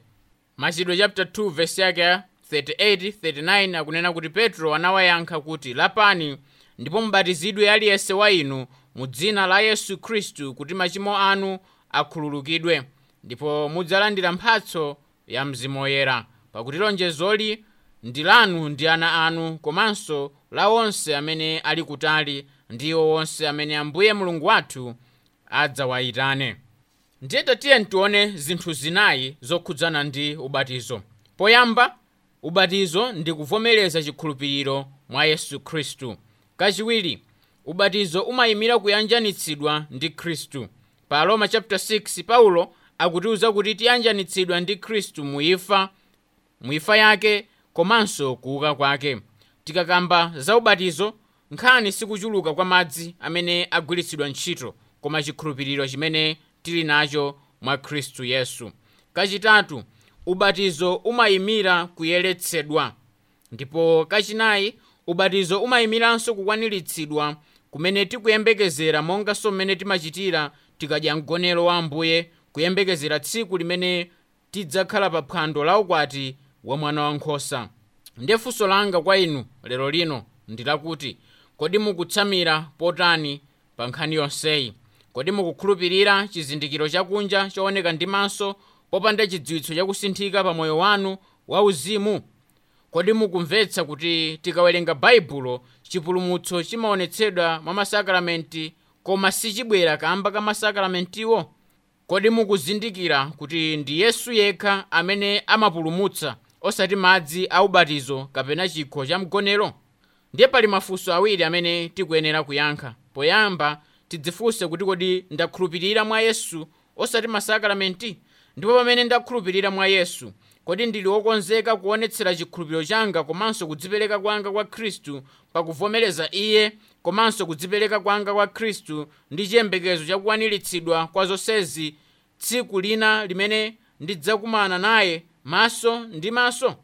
machitidwe 0.56 0.96
chapter 0.96 1.24
2 1.24 1.50
verse 1.50 1.82
yake 1.82 2.00
ya 2.00 2.22
38 2.52 3.10
39 3.22 3.76
akunena 3.78 4.12
kuti 4.12 4.28
petro 4.28 4.74
anawayankha 4.74 5.40
kuti 5.40 5.74
lapani 5.74 6.36
ndipo 6.78 7.00
mubatizidwe 7.02 7.70
aliyense 7.70 8.12
wa 8.14 8.30
inu 8.30 8.66
mu 8.94 9.06
dzina 9.06 9.46
la 9.46 9.60
yesu 9.60 9.98
khristu 9.98 10.54
kuti 10.54 10.74
machimo 10.74 11.18
anu 11.18 11.58
akhululukidwe 11.90 12.82
ndipo 13.24 13.68
mudzalandira 13.68 14.32
mphatso 14.32 14.96
ya 15.26 15.44
mzimu 15.44 15.80
woyera. 15.80 16.24
Pakuti 16.52 16.78
lonjezoli 16.78 17.64
ndi 18.02 18.22
lanu 18.22 18.68
ndi 18.68 18.88
ana 18.88 19.26
anu 19.26 19.58
komanso 19.58 20.32
la 20.50 20.68
onse 20.68 21.16
amene 21.16 21.58
ali 21.58 21.82
kutali 21.84 22.46
ndiwo 22.70 23.14
onse 23.14 23.48
amene 23.48 23.76
ambuye 23.76 24.12
mulungu 24.14 24.46
wathu 24.46 24.94
adzawayitane 25.50 26.56
ndiye 27.22 27.42
tatiye 27.42 27.78
ntione 27.78 28.30
zinthu 28.36 28.72
zinayi 28.72 29.36
zokhudzana 29.40 30.04
ndi 30.04 30.36
ubatizo. 30.36 31.02
Poyamba 31.36 31.96
ubatizo 32.42 33.12
ndi 33.12 33.32
kuvomereza 33.32 34.02
chikhulupiriro 34.02 34.86
mwa 35.08 35.24
yesu 35.24 35.60
khristu. 35.60 36.16
Kachiwiri 36.56 37.22
ubatizo 37.64 38.22
umayimira 38.22 38.78
kuyanjanitsidwa 38.78 39.86
ndi 39.90 40.10
khristu. 40.10 40.68
Pa 41.08 41.24
roma 41.24 41.48
chapter 41.48 41.78
6 41.78 42.24
paulo 42.24 42.72
akutiuza 42.98 43.52
kuti 43.52 43.74
tiyanjanitsidwa 43.74 44.60
ndi 44.60 44.76
khristu 44.76 45.24
muimfa 45.24 45.88
muimfa 46.60 46.96
yake 46.96 47.46
komanso 47.72 48.36
kuuka 48.36 48.74
kwake. 48.74 49.20
Tikakamba 49.64 50.32
za 50.36 50.56
ubatizo 50.56 51.14
nkhani 51.50 51.92
sikuchuluka 51.92 52.54
kwa 52.54 52.64
madzi 52.64 53.14
amene 53.20 53.68
agwiritsidwa 53.70 54.28
ntchito 54.28 54.74
koma 55.00 55.22
chikhulupiriro 55.22 55.88
chimene 55.88 56.36
tili 56.66 56.84
nacho 56.84 57.36
mwa 57.60 57.76
khristu 57.78 58.24
yesu. 58.24 58.70
Kachitatu 59.12 59.82
ubatizo 60.26 60.94
umayimira 60.96 61.86
kuyeretsedwa 61.86 62.92
ndipo 63.52 64.06
kachinayi 64.08 64.74
ubatizo 65.06 65.62
umayimiranso 65.62 66.34
kukwaniritsidwa 66.34 67.36
kumene 67.70 68.06
tikuyembekezera 68.06 69.02
monganso 69.02 69.50
mmene 69.50 69.76
timachitira 69.76 70.50
tikadya 70.78 71.16
mgonero 71.16 71.64
wa 71.64 71.76
ambuye 71.76 72.30
kuyembekezera 72.52 73.20
tsiku 73.20 73.58
limene 73.58 74.10
tidzakhala 74.50 75.10
pa 75.10 75.22
phwando 75.22 75.64
la 75.64 75.78
ukwati 75.78 76.36
wa 76.64 76.76
mwana 76.76 77.02
wankhosa 77.02 77.68
ndiye 78.16 78.38
langa 78.68 79.00
kwa 79.00 79.16
inu 79.18 79.44
lero 79.64 79.90
lino 79.90 80.24
ndi 80.48 80.64
lakuti 80.64 81.16
kodi 81.56 81.78
mukutsamira 81.78 82.70
potani 82.78 83.40
pa 83.76 83.86
nkhani 83.86 84.14
yonseyi 84.14 84.72
kodi 85.16 85.30
mukukhulupirira 85.32 86.28
chizindikiro 86.28 86.88
chakunja 86.88 87.50
chooneka 87.50 87.92
ndi 87.92 88.06
maso 88.06 88.54
popanda 88.90 89.26
chidziwitso 89.26 89.74
chakusinthika 89.74 90.44
pa 90.44 90.54
moyo 90.54 90.78
wanu 90.78 91.16
wauzimu 91.48 92.20
kodi 92.90 93.12
mukumvetsa 93.12 93.84
kuti 93.84 94.38
tikawerenga 94.42 94.94
baibulo 94.94 95.60
chipulumutso 95.82 96.62
chimaonetsedwa 96.62 97.60
mwa 97.64 97.74
masakalamenti 97.74 98.74
koma 99.02 99.32
sichibwera 99.32 99.96
kamba 99.96 100.30
ka 100.30 100.40
masakalamentiwo 100.40 101.50
kodi 102.06 102.30
mukuzindikira 102.30 103.26
kuti 103.26 103.76
ndi 103.76 104.00
yesu 104.00 104.32
yekha 104.32 104.84
amene 104.90 105.42
amapulumutsa 105.46 106.36
osati 106.60 106.96
madzi 106.96 107.46
a 107.50 107.62
ubatizo 107.62 108.28
kapena 108.32 108.68
chikho 108.68 109.06
cha 109.06 109.18
mgonero? 109.18 109.72
Ndiye 110.34 110.48
pali 110.48 110.66
mafunso 110.66 111.14
awiri 111.14 111.44
amene 111.44 111.88
tikuyenera 111.88 112.42
kuyankha. 112.42 112.94
Poyamba 113.14 113.82
tidzifunse 114.08 114.66
kuti 114.68 114.84
kodi 114.84 115.24
ndakhulupirira 115.30 116.04
mwa 116.04 116.20
yesu? 116.20 116.68
Osati 116.96 117.28
masakalamenti 117.28 118.18
ndipo 118.56 118.74
pamene 118.74 119.04
ndakhulupirira 119.04 119.70
mwa 119.70 119.86
yesu 119.86 120.32
kodi 120.64 120.86
ndili 120.86 121.08
wokonzeka 121.08 121.76
kuonetsera 121.76 122.34
chikhulupiriro 122.36 122.84
changa 122.84 123.24
komanso 123.24 123.66
kudzipereka 123.66 124.18
kwanga 124.18 124.50
kwa 124.50 124.64
khristu 124.64 125.22
pakuvomereza 125.52 126.28
iye 126.32 126.72
komanso 127.02 127.46
kudzipereka 127.46 128.00
kwanga 128.00 128.34
kwa 128.34 128.46
khristu 128.46 129.06
ndi 129.30 129.48
chiyembekezo 129.48 130.06
chakukwaniritsidwa 130.06 131.06
kwa 131.06 131.26
zonsezi 131.26 131.94
tsiku 132.38 132.80
lina 132.80 133.26
limene 133.26 133.76
ndidzakumana 134.00 134.78
naye 134.78 135.22
maso 135.44 136.00
ndi 136.00 136.30
maso? 136.30 136.74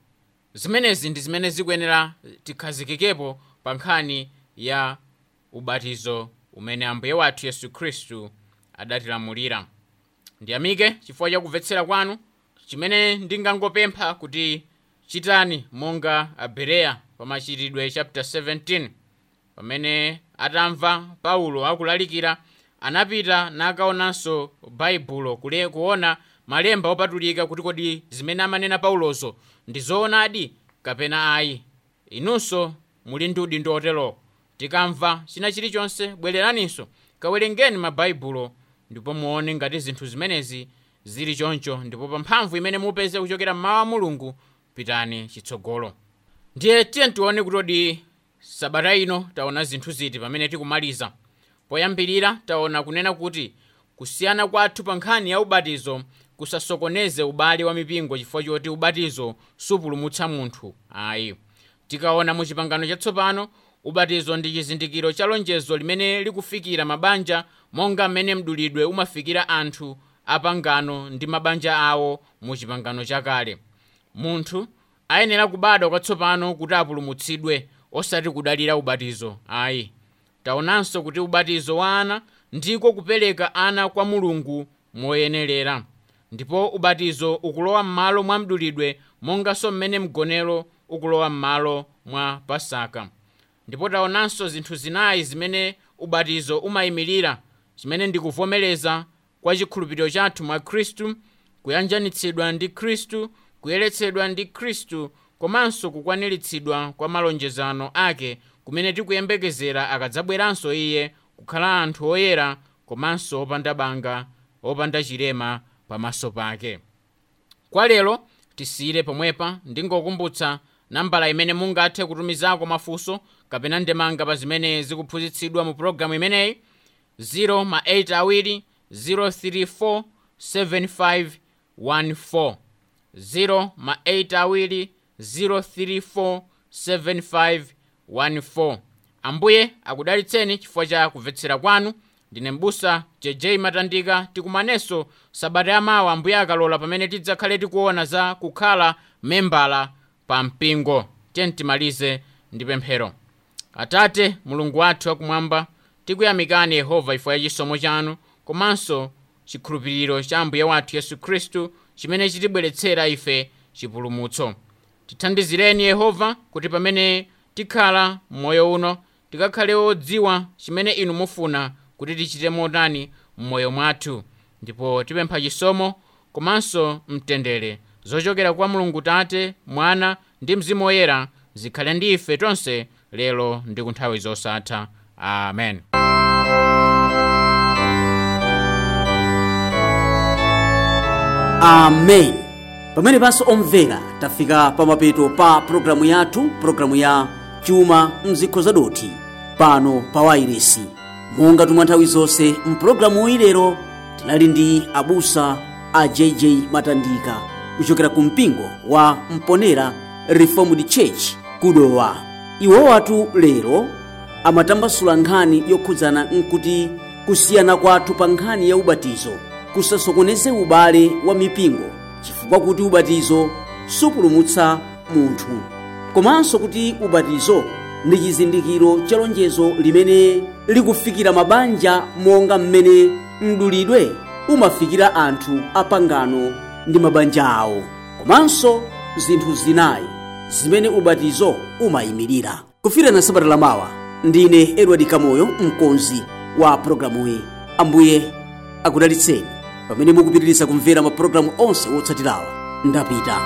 Zimenezi 0.54 1.11
ndi 1.11 1.20
zimene 1.20 1.50
zikuyenera 1.50 2.14
tikhazikikepo 2.44 3.40
pa 3.62 3.74
nkhani 3.74 4.30
ya 4.56 4.96
ubatizo 5.52 6.28
umene 6.52 6.86
ambuye 6.86 7.12
wathu 7.12 7.46
yesu 7.46 7.70
khristu 7.70 8.30
adatilamulira. 8.78 9.66
Ndiyamike 10.40 10.90
chifukwa 10.90 11.30
chakumvetsera 11.30 11.84
kwanu 11.84 12.18
chimene 12.66 13.16
ndingangopempha 13.16 14.14
kuti 14.14 14.62
chitani 15.06 15.66
monga 15.72 16.28
abereya 16.38 17.00
pa 17.18 17.26
machitidwe 17.26 17.90
chapter 17.90 18.22
17 18.22 18.90
pamene 19.56 20.20
atamva 20.38 21.16
paulo 21.22 21.66
akulalikira 21.66 22.36
anapita 22.80 23.50
nakaonanso 23.50 24.50
baibulo 24.70 25.36
kuona 25.36 26.16
malemba 26.46 26.88
opatulika 26.88 27.46
kuti 27.46 27.62
kodi 27.62 28.02
zimene 28.10 28.42
amanena 28.42 28.78
paulozo 28.78 29.36
ndi 29.68 29.80
zoonadi 29.80 30.52
kapena 30.82 31.34
ayi? 31.34 31.62
Inunso 32.10 32.74
muli 33.06 33.28
ndi 33.28 33.40
udindo 33.40 33.74
otero 33.74 34.16
tikamva 34.62 35.22
china 35.27 35.53
chilichonse 35.53 36.16
bwereraninso 36.16 36.87
kawerengeni 37.18 37.77
mabaibulo 37.77 38.53
ndipo 38.90 39.14
muone 39.14 39.55
ngati 39.55 39.81
zinthu 39.81 40.07
zimenezi 40.07 40.68
zili 41.05 41.37
choncho 41.37 41.77
ndipo 41.77 42.09
pa 42.09 42.18
mphamvu 42.18 42.57
imene 42.57 42.79
mupeze 42.79 43.20
kuchokera 43.20 43.55
mmawu 43.55 43.79
a 43.81 43.85
mulungu 43.85 44.35
pitani 44.75 45.29
chitsogolo. 45.29 45.92
Ndiye 46.57 46.85
tiye 46.85 47.11
tione 47.11 47.42
kutodi 47.42 48.05
sabata 48.40 48.94
ino 48.94 49.31
taona 49.35 49.64
zinthu 49.64 49.92
ziti 49.92 50.18
pamene 50.18 50.48
tikumaliza. 50.48 51.12
Poyambirira 51.68 52.38
taona 52.46 52.83
kunena 52.83 53.14
kuti 53.14 53.55
kusiyana 53.96 54.48
kwathu 54.48 54.85
pa 54.85 54.94
nkhani 54.96 55.31
ya 55.31 55.40
ubatizo 55.40 56.03
kusasokoneze 56.37 57.22
ubale 57.22 57.64
wa 57.64 57.75
mipingo 57.75 58.18
chifukwa 58.18 58.42
choti 58.42 58.68
ubatizo 58.68 59.35
supulumutsa 59.57 60.29
munthu. 60.29 60.75
Ayi. 60.90 61.35
Tikaona 61.88 62.35
mu 62.35 62.46
chipangano 62.46 62.87
chatsopano 62.87 63.48
ubatizo 63.85 64.37
ndi 64.37 64.53
chizindikiro 64.53 65.12
cha 65.12 65.27
lonjezo 65.27 65.77
limene 65.77 66.23
likufikira 66.25 66.85
mabanja 66.85 67.45
monga 67.73 68.09
mmene 68.09 68.35
mdulidwe 68.35 68.85
umafikira 68.85 69.49
anthu 69.49 69.97
apangano 70.27 71.11
ndi 71.11 71.27
mabanja 71.27 71.77
awo 71.79 72.21
mu 72.40 72.57
chipangano 72.57 73.05
chakale. 73.05 73.59
Munthu 74.14 74.66
ayenera 75.09 75.47
kubadwa 75.47 75.90
kwatsopano 75.90 76.55
kuti 76.55 76.75
apulumutsidwe 76.75 77.68
osati 77.92 78.31
kudalira 78.31 78.77
ubatizo. 78.77 79.37
Ayi 79.49 79.92
taonanso 80.45 81.03
kuti 81.03 81.21
ubatizo 81.21 81.77
wa 81.77 82.01
ana 82.01 82.23
ndiko 82.53 82.92
kupereka 82.92 83.55
ana 83.55 83.88
kwa 83.88 84.05
mulungu 84.05 84.66
moyenerera 84.95 85.85
ndipo 86.33 86.68
ubatizo 86.68 87.35
ukulowa 87.35 87.83
m'malo 87.83 88.23
mwa 88.23 88.38
mdulidwe 88.38 89.01
monganso 89.23 89.71
mmene 89.71 89.99
mgonero 89.99 90.64
ukulowa 90.88 91.31
m'malo 91.31 91.87
mwa 92.07 92.40
pasaka 92.47 93.09
ndipo 93.68 93.88
taonanso 93.88 94.48
zinthu 94.48 94.75
zinayi 94.75 95.25
zimene 95.25 95.77
ubatizo 95.98 96.59
umayimirira 96.59 97.42
chimene 97.75 98.07
ndikuvomereza 98.07 99.05
kwa 99.40 99.57
chikhulupiriro 99.57 100.11
chathu 100.11 100.44
mwa 100.44 100.61
khristu 100.61 101.16
kuyanjanitsidwa 101.62 102.53
ndi 102.53 102.68
khristu 102.68 103.31
kuyeretsedwa 103.61 104.29
ndi 104.29 104.46
khristu 104.46 105.11
komanso 105.38 105.90
kukwaniritsidwa 105.90 106.92
kwa 106.92 107.09
malonjezano 107.09 107.90
ake 107.94 108.38
kumene 108.64 108.92
tikuyembekezera 108.92 109.90
akadzabweranso 109.90 110.75
iye 110.75 111.14
kukhala 111.37 111.83
anthu 111.83 112.09
oyera 112.09 112.57
komanso 112.87 113.42
opanda 113.42 113.75
banga 113.75 114.27
opanda 114.62 115.03
chilema 115.05 115.61
pamaso 115.88 116.31
pake. 116.31 116.79
Kwa 117.70 117.88
lero 117.88 118.18
tisiyire 118.57 119.03
pomwepa 119.03 119.61
ndingokumbutsa 119.64 120.61
nambala 120.92 121.28
imene 121.28 121.55
mungathe 121.55 122.07
kutumizako 122.07 122.66
mafunso 122.66 123.20
kapena 123.48 123.81
ndemanga 123.81 124.26
pa 124.26 124.35
zimene 124.35 124.83
zikuphunzitsidwa 124.83 125.64
mu 125.64 125.74
pologalamu 125.74 126.14
imeneyi 126.14 126.57
0 127.20 127.64
ma 127.64 127.78
8 127.78 128.14
awiri 128.14 128.64
034 128.92 130.02
7514 130.38 132.57
0 133.16 133.70
ma 133.76 133.96
8 134.05 134.37
awiri 134.37 134.90
034 135.20 136.40
7514 136.72 138.78
ambuye 139.22 139.70
akudalitseni 139.85 140.59
chifukwa 140.59 140.87
cha 140.87 141.11
kumvetsera 141.11 141.59
kwanu. 141.59 141.92
Ndine 142.33 142.50
mbusa 142.50 143.05
jj 143.20 143.46
matandika 143.59 144.28
tikumanenso 144.33 145.07
sabata 145.33 145.70
ya 145.70 145.74
yamawa 145.74 146.12
ambuye 146.12 146.37
akalola 146.37 146.78
pamene 146.78 147.09
tidzakhale 147.09 147.59
tikuona 147.59 148.05
za 148.05 148.35
kukhala 148.35 148.94
membala 149.22 149.88
pa 150.33 150.42
mpingo 150.42 151.05
tiye 151.33 151.53
timalize 151.53 152.21
ndi 152.53 152.64
pemphero 152.64 153.12
atate 153.75 154.37
mulungu 154.45 154.79
wathu 154.79 155.11
akumwamba 155.11 155.66
tikuyamikani 156.05 156.75
yehova 156.75 157.12
chifukwa 157.12 157.37
cha 157.38 157.42
chisomo 157.42 157.79
chanu 157.79 158.16
komanso 158.45 159.11
chikhulupiriro 159.45 160.23
cha 160.23 160.38
ambuye 160.38 160.62
wathu 160.62 160.97
yesu 160.97 161.16
khristu 161.18 161.73
chimene 161.95 162.31
chitibweretsera 162.31 163.09
ife 163.09 163.51
chipulumutso. 163.73 164.55
Tithandizireni 165.07 165.83
yehova 165.83 166.35
kuti 166.51 166.68
pamene 166.68 167.29
tikhala 167.55 168.18
m'moyo 168.31 168.73
uno 168.73 168.97
tikakhale 169.31 169.75
odziwa 169.75 170.47
chimene 170.57 170.92
inu 170.92 171.12
mufuna 171.14 171.73
kuti 171.97 172.14
tichite 172.16 172.51
motani 172.51 173.11
m'moyo 173.38 173.71
mwathu. 173.71 174.23
Ndipo 174.62 175.05
tipempha 175.05 175.40
chisomo 175.40 175.95
komanso 176.33 177.01
mtendere 177.09 177.79
zochokera 178.04 178.52
kwa 178.52 178.68
mulungu 178.68 179.02
tate 179.02 179.54
mwana 179.66 180.16
ndi 180.42 180.56
mzimu 180.56 180.84
woyera 180.84 181.28
zikhale 181.54 181.94
ndi 181.94 182.12
ife 182.12 182.36
tonse 182.36 182.86
lero 183.12 183.62
ndi 183.66 183.82
kunthawi 183.82 184.18
zosatha. 184.18 184.88
Amen. 185.16 185.80
Amen. 191.62 192.34
Pamene 192.94 193.18
panso 193.20 193.44
omvera 193.48 193.98
tafika 194.20 194.70
pamapeto 194.76 195.28
pa 195.36 195.60
pologalamu 195.60 196.04
yathu 196.04 196.50
pologalamu 196.60 196.96
ya 196.96 197.26
chuma 197.64 198.10
mzikho 198.24 198.62
zadothi 198.62 199.10
pano 199.58 200.02
pa 200.12 200.22
wairesi 200.22 200.80
monga 201.38 201.66
tumwa 201.66 201.84
nthawi 201.84 202.06
zonse 202.06 202.54
mpulogalamu 202.66 203.22
uyi 203.24 203.38
lero 203.38 203.76
tinali 204.16 204.46
ndi 204.48 204.82
abusa 204.94 205.56
a 205.92 206.08
jj 206.08 206.44
matandika 206.72 207.36
kuchokera 207.76 208.08
ku 208.08 208.22
mpingo 208.22 208.70
wa 208.88 209.18
mponera 209.30 209.92
reformed 210.28 210.87
church 210.88 211.22
kudowa. 211.61 212.16
Iwo 212.61 212.85
watu 212.85 213.26
lero 213.35 213.87
amatambasula 214.44 215.16
nkhani 215.16 215.64
yokhudzana 215.68 216.24
nkuti 216.24 216.88
kusiyana 217.26 217.76
kwathu 217.76 218.14
pa 218.14 218.26
nkhani 218.26 218.70
ya 218.70 218.76
ubatizo 218.76 219.30
kusasokoneze 219.74 220.50
ubale 220.50 221.11
wa 221.26 221.35
mipingo 221.35 221.85
chifukwa 222.20 222.61
kuti 222.61 222.82
ubatizo 222.82 223.50
supulumutsa 223.87 224.78
munthu. 225.14 225.46
Komanso 226.14 226.58
kuti 226.58 226.94
ubatizo 227.04 227.64
ndi 228.04 228.18
chizindikiro 228.18 229.00
cha 229.06 229.16
lonjezo 229.16 229.70
limene 229.70 230.42
likufikira 230.68 231.32
mabanja 231.32 232.02
monga 232.24 232.58
mmene 232.58 233.11
mdulidwe 233.40 234.12
umafikira 234.48 235.14
anthu 235.14 235.61
apangano 235.74 236.52
ndi 236.87 236.99
mabanja 236.99 237.45
awo 237.49 237.83
komanso 238.18 238.83
zinthu 239.16 239.55
zinayi 239.55 240.05
zimene 240.49 240.88
ubatizo 240.88 241.55
umayimirira. 241.81 242.62
Kufikira 242.83 243.23
sabata 243.23 243.47
lamawa 243.47 243.88
ndine 244.25 244.75
edward 244.77 245.07
kamoyo 245.07 245.47
mkonzi 245.47 246.23
wa 246.59 246.77
programuyi 246.77 247.40
ambuye 247.79 248.23
akudalitseni 248.85 249.47
pamene 249.88 250.12
mukupitiriza 250.12 250.66
kumvera 250.66 251.03
mapulogalamu 251.03 251.53
onse 251.59 251.88
otsatirawa 251.88 252.45
ndapita 252.85 253.37